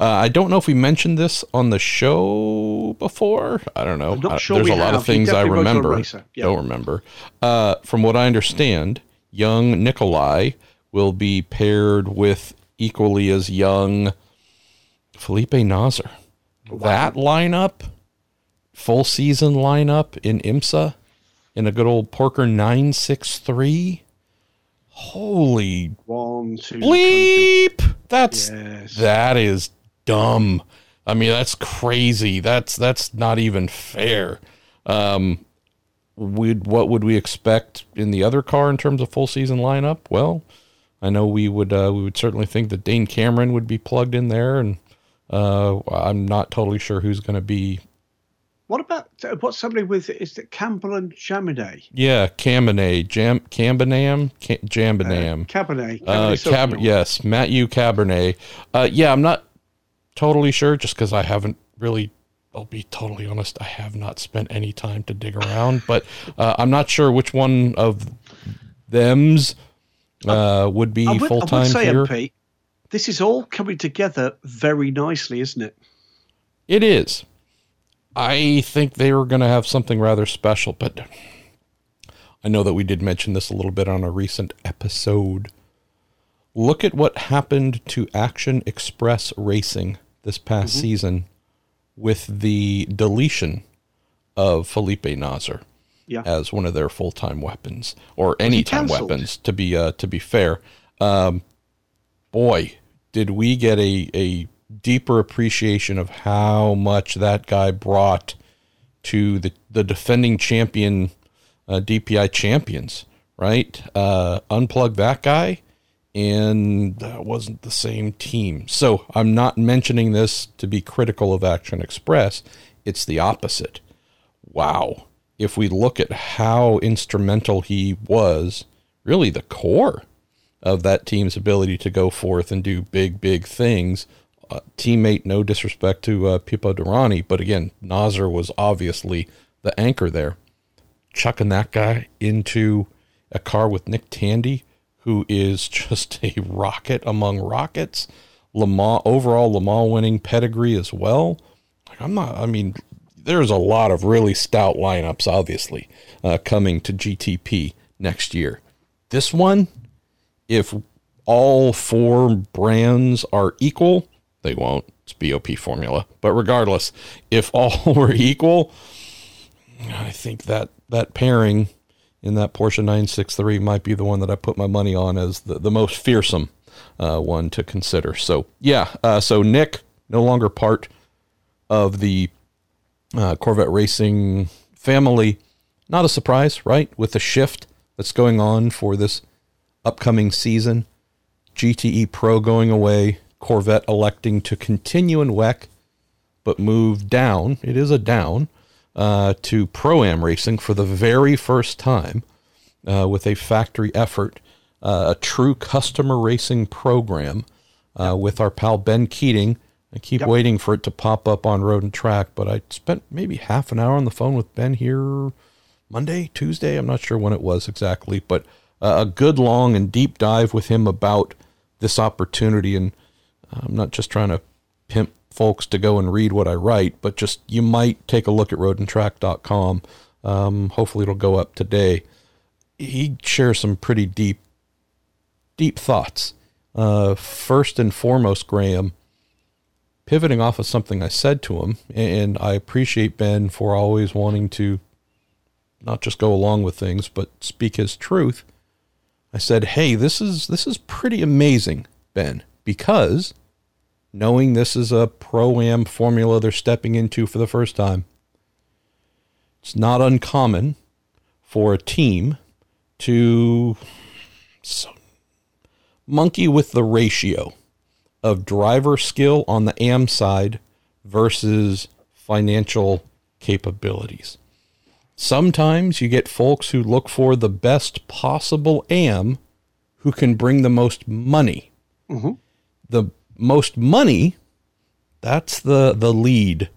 Uh, 0.00 0.04
I 0.04 0.28
don't 0.28 0.48
know 0.50 0.56
if 0.56 0.66
we 0.66 0.74
mentioned 0.74 1.18
this 1.18 1.44
on 1.52 1.70
the 1.70 1.78
show 1.78 2.96
before. 2.98 3.60
I 3.76 3.84
don't 3.84 3.98
know. 3.98 4.18
I- 4.28 4.38
sure 4.38 4.56
there's 4.56 4.68
a 4.70 4.74
lot 4.74 4.92
have. 4.92 5.00
of 5.00 5.06
things 5.06 5.28
I 5.28 5.44
definitely 5.44 5.58
was 5.58 5.66
on 5.68 5.76
remember. 5.76 6.24
Yeah. 6.34 6.44
Don't 6.44 6.56
remember. 6.56 7.02
Uh, 7.42 7.74
from 7.84 8.02
what 8.02 8.16
I 8.16 8.26
understand, 8.26 9.02
young 9.30 9.84
Nikolai 9.84 10.52
will 10.90 11.12
be 11.12 11.42
paired 11.42 12.08
with 12.08 12.54
equally 12.78 13.30
as 13.30 13.50
young 13.50 14.12
Felipe 15.16 15.52
Nasr. 15.52 16.10
That 16.72 17.14
lineup, 17.14 17.82
full 18.82 19.04
season 19.04 19.54
lineup 19.54 20.18
in 20.22 20.40
IMSA, 20.40 20.94
in 21.54 21.66
a 21.66 21.72
good 21.72 21.86
old 21.86 22.10
Porker 22.10 22.46
963. 22.46 24.02
Holy 24.88 25.94
One, 26.06 26.56
two, 26.58 26.76
bleep! 26.78 27.94
That's 28.08 28.50
Yes. 28.50 28.96
that 28.96 29.36
is 29.36 29.70
dumb. 30.04 30.62
I 31.06 31.14
mean, 31.14 31.30
that's 31.30 31.54
crazy. 31.54 32.40
That's 32.40 32.76
that's 32.76 33.14
not 33.14 33.38
even 33.38 33.68
fair. 33.68 34.38
Um, 34.84 35.44
would 36.16 36.66
what 36.66 36.88
would 36.88 37.04
we 37.04 37.16
expect 37.16 37.84
in 37.96 38.10
the 38.10 38.22
other 38.22 38.42
car 38.42 38.68
in 38.68 38.76
terms 38.76 39.00
of 39.00 39.08
full 39.08 39.26
season 39.26 39.58
lineup? 39.58 39.98
Well, 40.10 40.42
I 41.00 41.08
know 41.10 41.26
we 41.26 41.48
would 41.48 41.72
uh, 41.72 41.90
we 41.94 42.02
would 42.02 42.16
certainly 42.16 42.46
think 42.46 42.68
that 42.68 42.84
Dane 42.84 43.06
Cameron 43.06 43.52
would 43.54 43.66
be 43.66 43.78
plugged 43.78 44.14
in 44.14 44.28
there, 44.28 44.58
and 44.58 44.76
uh, 45.30 45.78
I'm 45.90 46.26
not 46.26 46.50
totally 46.50 46.78
sure 46.78 47.00
who's 47.00 47.20
going 47.20 47.34
to 47.36 47.40
be. 47.40 47.80
What 48.68 48.80
about 48.80 49.08
uh, 49.24 49.36
what's 49.40 49.58
somebody 49.58 49.82
with? 49.82 50.08
Is 50.08 50.38
it 50.38 50.50
Campbell 50.50 50.94
and 50.94 51.14
Chaminade? 51.14 51.82
Yeah, 51.92 52.28
Cabernet, 52.28 53.08
Jam, 53.08 53.40
Cambinam, 53.50 54.30
Ca- 54.40 54.58
Jambinam. 54.64 55.46
Cabernet. 55.46 56.02
Uh, 56.06 56.30
Cabernet 56.32 56.44
Cab- 56.50 56.70
Sauvignon. 56.70 56.82
yes, 56.82 57.24
Matthew 57.24 57.66
Cabernet. 57.66 58.36
Uh, 58.72 58.88
yeah, 58.90 59.12
I'm 59.12 59.20
not 59.20 59.44
totally 60.14 60.52
sure 60.52 60.76
just 60.76 60.94
because 60.94 61.12
I 61.12 61.22
haven't 61.22 61.56
really. 61.78 62.10
I'll 62.54 62.64
be 62.66 62.82
totally 62.84 63.26
honest. 63.26 63.56
I 63.62 63.64
have 63.64 63.96
not 63.96 64.18
spent 64.18 64.48
any 64.50 64.72
time 64.74 65.02
to 65.04 65.14
dig 65.14 65.36
around, 65.36 65.82
but 65.86 66.04
uh, 66.38 66.54
I'm 66.58 66.70
not 66.70 66.88
sure 66.88 67.10
which 67.10 67.32
one 67.34 67.74
of 67.76 68.06
them's 68.88 69.54
uh, 70.26 70.70
would 70.72 70.94
be 70.94 71.06
full 71.18 71.42
I 71.42 71.46
time 71.46 71.60
would 71.62 71.70
say, 71.72 71.84
here. 71.86 72.04
MP, 72.04 72.32
this 72.90 73.08
is 73.08 73.20
all 73.20 73.44
coming 73.44 73.78
together 73.78 74.36
very 74.44 74.90
nicely, 74.90 75.40
isn't 75.40 75.62
it? 75.62 75.76
It 76.68 76.82
is. 76.84 77.24
I 78.14 78.60
think 78.62 78.94
they 78.94 79.12
were 79.12 79.24
going 79.24 79.40
to 79.40 79.48
have 79.48 79.66
something 79.66 79.98
rather 80.00 80.26
special, 80.26 80.72
but 80.72 81.00
I 82.44 82.48
know 82.48 82.62
that 82.62 82.74
we 82.74 82.84
did 82.84 83.00
mention 83.02 83.32
this 83.32 83.50
a 83.50 83.54
little 83.56 83.70
bit 83.70 83.88
on 83.88 84.04
a 84.04 84.10
recent 84.10 84.52
episode. 84.64 85.48
Look 86.54 86.84
at 86.84 86.94
what 86.94 87.16
happened 87.16 87.84
to 87.86 88.06
Action 88.12 88.62
Express 88.66 89.32
Racing 89.36 89.96
this 90.22 90.38
past 90.38 90.74
season 90.78 91.24
with 91.96 92.26
the 92.40 92.86
deletion 92.94 93.62
of 94.36 94.68
Felipe 94.68 95.06
Nasr 95.06 95.60
Yeah. 96.06 96.22
as 96.26 96.52
one 96.52 96.66
of 96.66 96.74
their 96.74 96.88
full 96.90 97.12
time 97.12 97.40
weapons 97.40 97.96
or 98.16 98.36
anytime 98.38 98.86
cancelled? 98.88 99.10
weapons. 99.10 99.36
To 99.38 99.52
be 99.52 99.74
uh, 99.76 99.92
to 99.92 100.06
be 100.06 100.18
fair, 100.18 100.60
um, 101.00 101.42
boy, 102.30 102.74
did 103.12 103.30
we 103.30 103.56
get 103.56 103.78
a 103.78 104.10
a 104.14 104.46
deeper 104.82 105.18
appreciation 105.18 105.98
of 105.98 106.08
how 106.10 106.74
much 106.74 107.14
that 107.16 107.46
guy 107.46 107.70
brought 107.70 108.34
to 109.04 109.38
the 109.38 109.52
the 109.70 109.84
defending 109.84 110.38
champion 110.38 111.10
uh, 111.68 111.80
DPI 111.80 112.32
champions. 112.32 113.06
Right, 113.38 113.82
uh, 113.94 114.40
unplug 114.50 114.94
that 114.96 115.22
guy, 115.22 115.62
and 116.14 116.96
that 116.98 117.24
wasn't 117.24 117.62
the 117.62 117.72
same 117.72 118.12
team. 118.12 118.68
So 118.68 119.06
I'm 119.14 119.34
not 119.34 119.58
mentioning 119.58 120.12
this 120.12 120.46
to 120.58 120.68
be 120.68 120.80
critical 120.80 121.34
of 121.34 121.42
Action 121.42 121.80
Express. 121.80 122.44
It's 122.84 123.04
the 123.04 123.18
opposite 123.18 123.80
wow, 124.52 125.06
if 125.38 125.56
we 125.56 125.68
look 125.68 125.98
at 125.98 126.12
how 126.12 126.78
instrumental 126.78 127.62
he 127.62 127.96
was, 128.06 128.64
really 129.04 129.30
the 129.30 129.42
core 129.42 130.02
of 130.62 130.82
that 130.82 131.06
team's 131.06 131.36
ability 131.36 131.76
to 131.78 131.90
go 131.90 132.10
forth 132.10 132.52
and 132.52 132.62
do 132.62 132.82
big, 132.82 133.20
big 133.20 133.46
things. 133.46 134.06
Teammate, 134.76 135.24
no 135.26 135.42
disrespect 135.42 136.02
to 136.04 136.26
uh, 136.28 136.38
Pipo 136.38 136.74
Derani, 136.74 137.24
but 137.26 137.40
again, 137.40 137.70
Nasr 137.80 138.28
was 138.28 138.50
obviously 138.56 139.28
the 139.62 139.78
anchor 139.78 140.10
there. 140.10 140.36
Chucking 141.12 141.50
that 141.50 141.70
guy 141.72 142.08
into 142.20 142.86
a 143.30 143.38
car 143.38 143.68
with 143.68 143.88
Nick 143.88 144.08
Tandy, 144.10 144.64
who 144.98 145.24
is 145.28 145.68
just 145.68 146.22
a 146.22 146.34
rocket 146.44 147.02
among 147.06 147.38
rockets. 147.38 148.08
Le 148.54 148.66
Mans, 148.66 149.00
overall 149.04 149.52
Le 149.52 149.60
Mans 149.60 149.90
winning 149.90 150.18
pedigree 150.18 150.76
as 150.76 150.92
well. 150.92 151.40
Like 151.88 152.00
I'm 152.00 152.14
not. 152.14 152.36
I 152.36 152.46
mean, 152.46 152.74
there's 153.16 153.50
a 153.50 153.56
lot 153.56 153.90
of 153.90 154.04
really 154.04 154.34
stout 154.34 154.76
lineups, 154.76 155.26
obviously, 155.26 155.88
uh, 156.22 156.38
coming 156.44 156.80
to 156.82 156.92
GTP 156.92 157.74
next 157.98 158.34
year. 158.34 158.60
This 159.10 159.32
one, 159.32 159.68
if 160.48 160.74
all 161.24 161.72
four 161.72 162.36
brands 162.36 163.24
are 163.32 163.54
equal, 163.58 164.08
they 164.42 164.54
won't. 164.54 164.84
It's 165.04 165.12
BOP 165.12 165.56
formula. 165.56 166.06
But 166.20 166.32
regardless, 166.32 166.92
if 167.30 167.50
all 167.52 167.94
were 167.94 168.12
equal, 168.12 168.72
I 169.90 170.10
think 170.10 170.44
that 170.44 170.70
that 170.88 171.14
pairing 171.14 171.68
in 172.22 172.34
that 172.34 172.54
Porsche 172.54 172.78
963 172.78 173.58
might 173.58 173.82
be 173.82 173.94
the 173.94 174.04
one 174.04 174.20
that 174.20 174.30
I 174.30 174.36
put 174.36 174.56
my 174.56 174.66
money 174.66 174.94
on 174.94 175.18
as 175.18 175.40
the, 175.40 175.58
the 175.58 175.70
most 175.70 175.96
fearsome 175.96 176.50
uh, 176.98 177.18
one 177.18 177.50
to 177.50 177.64
consider. 177.64 178.14
So, 178.14 178.46
yeah. 178.60 178.94
Uh, 179.02 179.20
so, 179.20 179.42
Nick, 179.42 179.80
no 180.08 180.22
longer 180.22 180.48
part 180.48 180.88
of 181.68 181.98
the 181.98 182.30
uh, 183.16 183.36
Corvette 183.36 183.70
Racing 183.70 184.48
family. 184.74 185.38
Not 185.88 186.04
a 186.04 186.08
surprise, 186.08 186.64
right? 186.64 186.90
With 186.96 187.12
the 187.12 187.18
shift 187.18 187.66
that's 187.96 188.12
going 188.12 188.40
on 188.40 188.70
for 188.70 188.96
this 188.96 189.22
upcoming 189.84 190.30
season, 190.30 190.86
GTE 191.56 192.12
Pro 192.12 192.40
going 192.40 192.70
away, 192.70 193.18
Corvette 193.42 193.84
electing 193.88 194.40
to 194.40 194.56
continue 194.56 195.20
in 195.20 195.30
WEC, 195.30 195.64
but 196.44 196.58
move 196.58 197.10
down. 197.10 197.58
It 197.62 197.76
is 197.76 197.90
a 197.90 197.98
down 197.98 198.48
uh, 198.96 199.34
to 199.42 199.66
Pro 199.66 200.04
Am 200.04 200.24
Racing 200.24 200.58
for 200.58 200.72
the 200.74 200.84
very 200.84 201.34
first 201.36 201.78
time 201.78 202.22
uh, 202.86 203.06
with 203.08 203.26
a 203.26 203.34
factory 203.34 203.94
effort, 203.94 204.40
uh, 204.80 205.14
a 205.16 205.20
true 205.20 205.54
customer 205.56 206.18
racing 206.18 206.66
program 206.66 207.44
uh, 207.96 208.16
with 208.16 208.40
our 208.40 208.50
pal 208.50 208.78
Ben 208.78 209.06
Keating. 209.08 209.56
I 209.94 209.98
keep 209.98 210.20
Yep. 210.20 210.28
waiting 210.30 210.56
for 210.56 210.72
it 210.74 210.82
to 210.84 210.90
pop 210.92 211.26
up 211.28 211.44
on 211.44 211.62
Road 211.62 211.82
and 211.82 211.92
Track, 211.92 212.28
but 212.34 212.48
I 212.48 212.62
spent 212.70 213.02
maybe 213.10 213.36
half 213.36 213.72
an 213.72 213.78
hour 213.80 213.96
on 213.96 214.04
the 214.04 214.10
phone 214.10 214.34
with 214.34 214.54
Ben 214.54 214.74
here 214.74 215.32
Monday, 215.90 216.30
Tuesday. 216.32 216.76
I'm 216.76 216.86
not 216.86 217.00
sure 217.00 217.18
when 217.18 217.32
it 217.34 217.42
was 217.42 217.68
exactly, 217.68 218.20
but 218.26 218.46
uh, 218.80 218.98
a 218.98 219.04
good 219.04 219.38
long 219.38 219.74
and 219.76 219.90
deep 219.92 220.16
dive 220.16 220.54
with 220.54 220.68
him 220.68 220.86
about 220.86 221.34
this 221.80 221.98
opportunity. 221.98 222.74
And 222.74 222.92
I'm 223.52 223.74
not 223.74 223.90
just 223.90 224.10
trying 224.10 224.28
to 224.30 224.40
pimp 224.88 225.12
folks 225.30 225.66
to 225.66 225.78
go 225.78 225.98
and 225.98 226.12
read 226.12 226.32
what 226.32 226.48
I 226.48 226.54
write, 226.54 227.00
but 227.00 227.16
just 227.16 227.40
you 227.48 227.62
might 227.62 228.06
take 228.06 228.26
a 228.26 228.30
look 228.30 228.52
at 228.52 228.58
roadandtrack.com. 228.58 229.82
Um, 230.24 230.68
hopefully, 230.70 231.02
it'll 231.02 231.14
go 231.14 231.36
up 231.36 231.54
today. 231.54 232.02
He 232.78 233.16
shares 233.22 233.60
some 233.60 233.76
pretty 233.76 234.06
deep, 234.06 234.38
deep 235.56 235.78
thoughts. 235.78 236.34
Uh, 236.74 237.14
first 237.14 237.78
and 237.78 237.92
foremost, 237.92 238.46
Graham, 238.46 238.92
pivoting 240.06 240.40
off 240.40 240.58
of 240.58 240.66
something 240.66 241.02
I 241.02 241.08
said 241.08 241.42
to 241.42 241.60
him, 241.62 241.78
and 241.94 242.38
I 242.40 242.54
appreciate 242.54 243.16
Ben 243.16 243.48
for 243.48 243.74
always 243.74 244.14
wanting 244.14 244.48
to 244.50 244.80
not 245.80 246.00
just 246.00 246.18
go 246.18 246.32
along 246.32 246.62
with 246.62 246.76
things, 246.76 247.08
but 247.08 247.30
speak 247.40 247.76
his 247.76 247.96
truth. 247.96 248.44
I 249.34 249.38
said, 249.38 249.64
"Hey, 249.64 249.94
this 249.94 250.20
is 250.20 250.46
this 250.46 250.66
is 250.66 250.78
pretty 250.78 251.22
amazing, 251.22 251.86
Ben, 252.14 252.42
because 252.64 253.34
knowing 254.12 254.52
this 254.52 254.76
is 254.76 254.92
a 254.92 255.06
pro 255.06 255.60
am 255.60 255.84
formula 255.84 256.40
they're 256.40 256.52
stepping 256.52 256.94
into 256.94 257.26
for 257.26 257.38
the 257.38 257.46
first 257.46 257.76
time, 257.76 258.04
it's 259.62 259.76
not 259.76 260.00
uncommon 260.00 260.76
for 261.42 261.72
a 261.72 261.78
team 261.78 262.36
to 262.98 263.76
so, 264.62 264.90
monkey 266.06 266.48
with 266.48 266.72
the 266.72 266.84
ratio 266.84 267.54
of 268.22 268.44
driver 268.44 268.96
skill 268.96 269.44
on 269.48 269.64
the 269.64 269.82
AM 269.82 270.06
side 270.08 270.60
versus 271.04 271.88
financial 272.12 273.04
capabilities. 273.40 274.38
Sometimes 275.16 276.00
you 276.00 276.08
get 276.08 276.28
folks 276.28 276.70
who 276.70 276.82
look 276.82 277.08
for 277.08 277.36
the 277.36 277.48
best 277.48 278.06
possible 278.08 278.84
AM 278.88 279.38
who 279.98 280.12
can 280.12 280.34
bring 280.34 280.62
the 280.62 280.70
most 280.70 281.06
money. 281.06 281.70
Mm-hmm. 282.08 282.32
The 282.88 283.10
most 283.42 283.76
money, 283.76 284.36
that's 285.20 285.60
the, 285.60 285.92
the 285.92 286.12
lead 286.12 286.70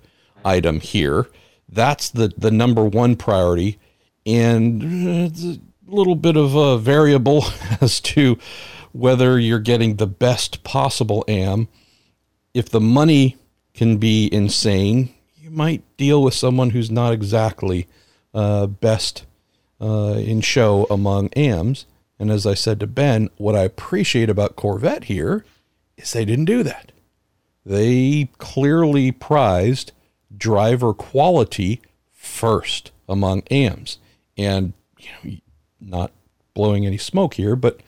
item 0.43 0.79
here. 0.79 1.27
That's 1.69 2.09
the, 2.09 2.33
the 2.37 2.51
number 2.51 2.83
one 2.83 3.15
priority. 3.15 3.79
And 4.25 4.81
it's 5.27 5.43
a 5.43 5.59
little 5.87 6.15
bit 6.15 6.35
of 6.35 6.55
a 6.55 6.77
variable 6.77 7.45
as 7.81 7.99
to 8.01 8.37
whether 8.91 9.39
you're 9.39 9.59
getting 9.59 9.95
the 9.95 10.07
best 10.07 10.63
possible 10.63 11.23
AM. 11.27 11.67
If 12.53 12.69
the 12.69 12.81
money 12.81 13.37
can 13.73 13.97
be 13.97 14.29
insane, 14.33 15.13
you 15.37 15.51
might 15.51 15.83
deal 15.97 16.23
with 16.23 16.33
someone 16.33 16.71
who's 16.71 16.89
not 16.89 17.13
exactly 17.13 17.87
uh, 18.33 18.67
best 18.67 19.25
uh, 19.81 20.15
in 20.17 20.41
show 20.41 20.87
among 20.89 21.29
AMs. 21.33 21.85
And 22.17 22.31
as 22.31 22.45
I 22.47 22.53
said 22.53 22.79
to 22.79 22.87
Ben, 22.87 23.29
what 23.37 23.55
I 23.55 23.63
appreciate 23.63 24.29
about 24.29 24.55
Corvette 24.55 25.05
here 25.05 25.43
is 25.97 26.13
they 26.13 26.25
didn't 26.25 26.45
do 26.45 26.63
that. 26.63 26.91
They 27.65 28.29
clearly 28.37 29.11
prized 29.11 29.91
driver 30.35 30.93
quality 30.93 31.81
first 32.11 32.91
among 33.07 33.43
AMs. 33.49 33.97
And 34.37 34.73
you 34.99 35.09
know, 35.23 35.37
not 35.79 36.11
blowing 36.53 36.85
any 36.85 36.97
smoke 36.97 37.35
here, 37.35 37.55
but 37.55 37.79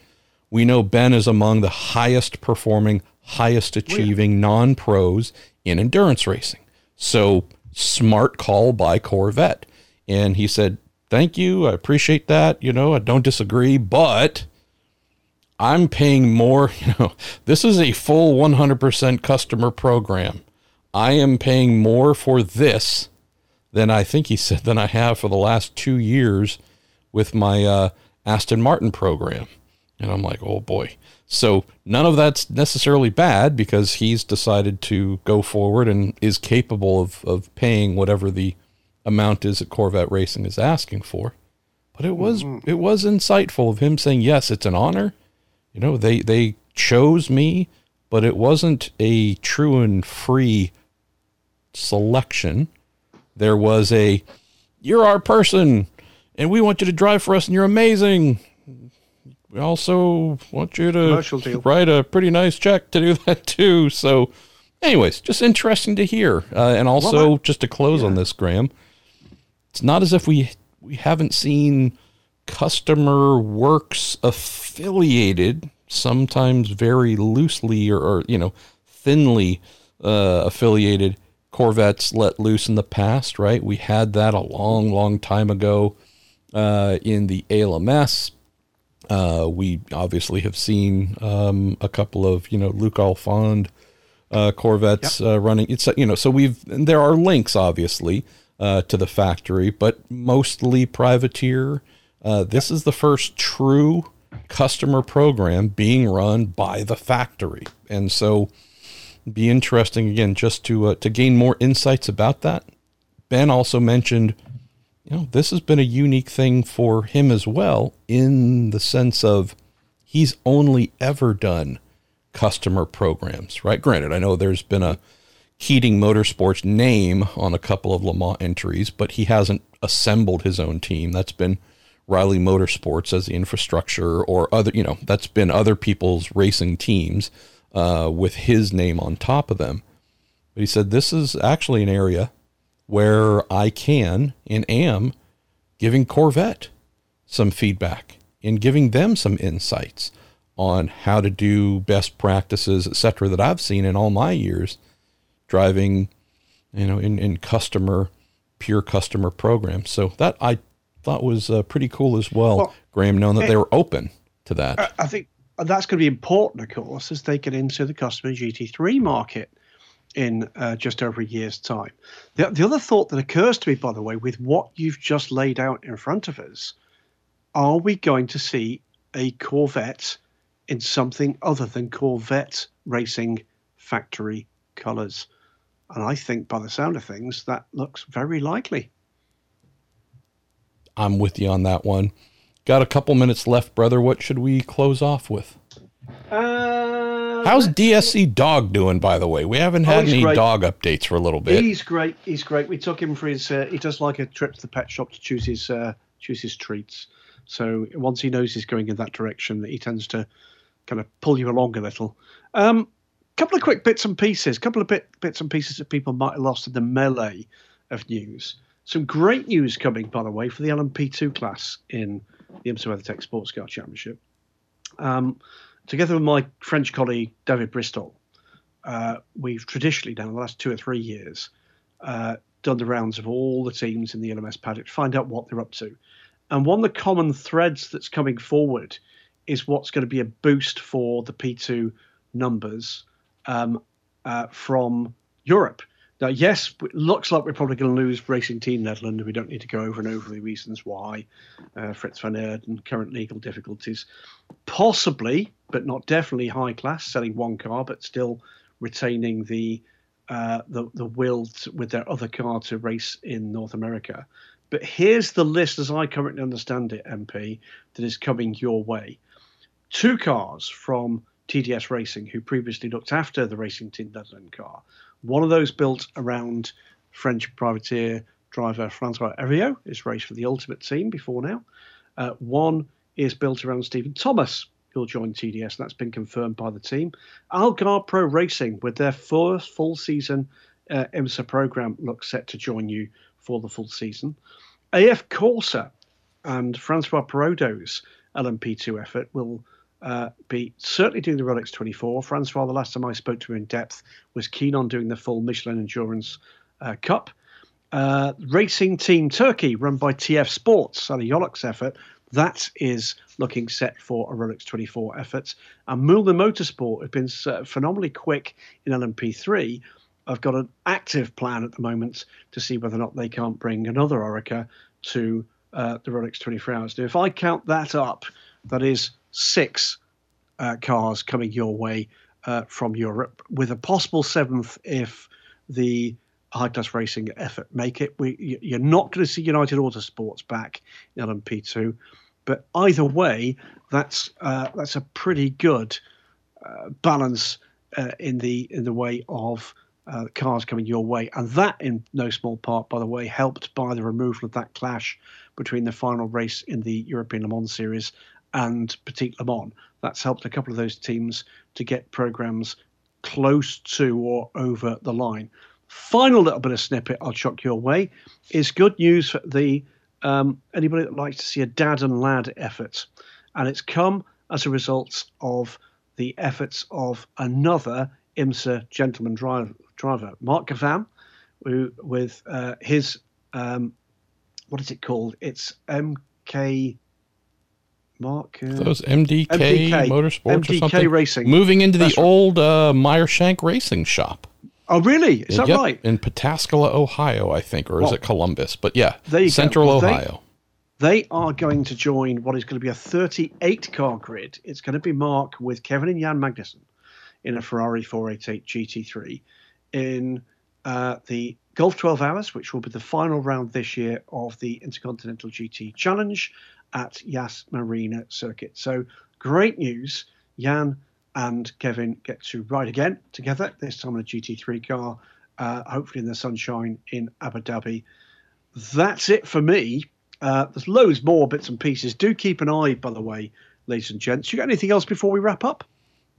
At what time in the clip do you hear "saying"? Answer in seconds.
43.98-44.22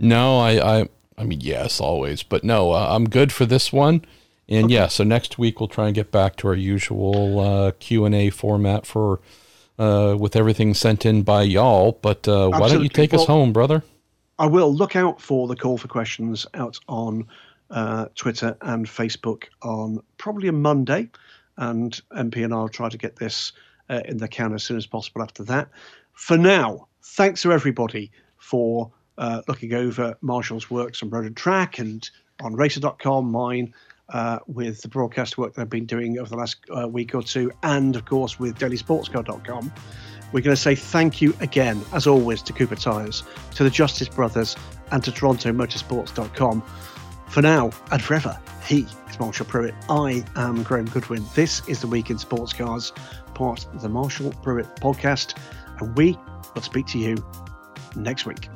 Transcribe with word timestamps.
No, 0.00 0.40
I, 0.40 0.80
I, 0.80 0.88
I 1.16 1.22
mean, 1.22 1.42
yes, 1.42 1.78
always, 1.78 2.24
but 2.24 2.42
no, 2.42 2.72
uh, 2.72 2.88
I'm 2.90 3.08
good 3.08 3.30
for 3.30 3.46
this 3.46 3.72
one. 3.72 4.04
And 4.48 4.66
okay. 4.66 4.74
yeah, 4.74 4.86
so 4.86 5.04
next 5.04 5.38
week 5.38 5.60
we'll 5.60 5.68
try 5.68 5.86
and 5.86 5.94
get 5.94 6.10
back 6.10 6.36
to 6.36 6.48
our 6.48 6.54
usual 6.54 7.38
uh, 7.38 7.72
Q 7.72 8.04
and 8.04 8.14
A 8.14 8.30
format 8.30 8.86
for 8.86 9.20
uh, 9.78 10.16
with 10.18 10.36
everything 10.36 10.74
sent 10.74 11.04
in 11.04 11.22
by 11.22 11.42
y'all. 11.42 11.92
But 12.00 12.26
uh, 12.26 12.48
why 12.48 12.68
don't 12.68 12.82
you 12.82 12.88
take 12.88 13.12
well, 13.12 13.20
us 13.20 13.26
home, 13.26 13.52
brother? 13.52 13.82
I 14.38 14.46
will 14.46 14.72
look 14.74 14.96
out 14.96 15.20
for 15.20 15.48
the 15.48 15.56
call 15.56 15.78
for 15.78 15.88
questions 15.88 16.46
out 16.54 16.78
on 16.88 17.26
uh, 17.70 18.06
Twitter 18.14 18.56
and 18.62 18.86
Facebook 18.86 19.44
on 19.62 20.02
probably 20.16 20.48
a 20.48 20.52
Monday, 20.52 21.10
and 21.56 22.00
MP 22.12 22.44
and 22.44 22.54
I'll 22.54 22.68
try 22.68 22.88
to 22.88 22.98
get 22.98 23.16
this 23.16 23.52
uh, 23.90 24.00
in 24.06 24.18
the 24.18 24.28
can 24.28 24.54
as 24.54 24.62
soon 24.62 24.76
as 24.76 24.86
possible 24.86 25.22
after 25.22 25.42
that. 25.44 25.68
For 26.12 26.38
now, 26.38 26.88
thanks 27.02 27.42
to 27.42 27.52
everybody 27.52 28.10
for 28.38 28.90
uh, 29.18 29.42
looking 29.48 29.74
over 29.74 30.16
Marshall's 30.20 30.70
works 30.70 31.02
on 31.02 31.10
Road 31.10 31.26
and 31.26 31.36
Track 31.36 31.78
and 31.78 32.08
on 32.40 32.54
Racer.com, 32.54 33.30
mine. 33.30 33.74
Uh, 34.10 34.38
with 34.46 34.80
the 34.80 34.88
broadcast 34.88 35.36
work 35.36 35.52
that 35.52 35.60
I've 35.60 35.68
been 35.68 35.84
doing 35.84 36.18
over 36.18 36.30
the 36.30 36.36
last 36.36 36.56
uh, 36.74 36.88
week 36.88 37.14
or 37.14 37.22
two, 37.22 37.52
and 37.62 37.94
of 37.94 38.06
course 38.06 38.40
with 38.40 38.58
dailysportscar.com. 38.58 39.70
We're 40.32 40.40
going 40.40 40.56
to 40.56 40.60
say 40.60 40.74
thank 40.74 41.22
you 41.22 41.34
again, 41.40 41.80
as 41.92 42.06
always, 42.06 42.42
to 42.42 42.52
Cooper 42.52 42.76
Tires, 42.76 43.22
to 43.54 43.64
the 43.64 43.70
Justice 43.70 44.08
Brothers, 44.08 44.56
and 44.90 45.02
to 45.04 45.10
TorontoMotorsports.com. 45.10 46.62
For 47.28 47.42
now 47.42 47.70
and 47.90 48.02
forever, 48.02 48.38
he 48.66 48.86
is 49.08 49.20
Marshall 49.20 49.46
Pruett. 49.46 49.74
I 49.88 50.24
am 50.40 50.62
Graham 50.62 50.86
Goodwin. 50.86 51.24
This 51.34 51.66
is 51.68 51.80
the 51.80 51.86
Week 51.86 52.10
in 52.10 52.18
Sports 52.18 52.52
Cars, 52.52 52.92
part 53.34 53.66
of 53.66 53.82
the 53.82 53.88
Marshall 53.88 54.32
Pruett 54.32 54.78
podcast, 54.80 55.38
and 55.80 55.96
we 55.96 56.18
will 56.54 56.62
speak 56.62 56.86
to 56.88 56.98
you 56.98 57.16
next 57.96 58.26
week. 58.26 58.48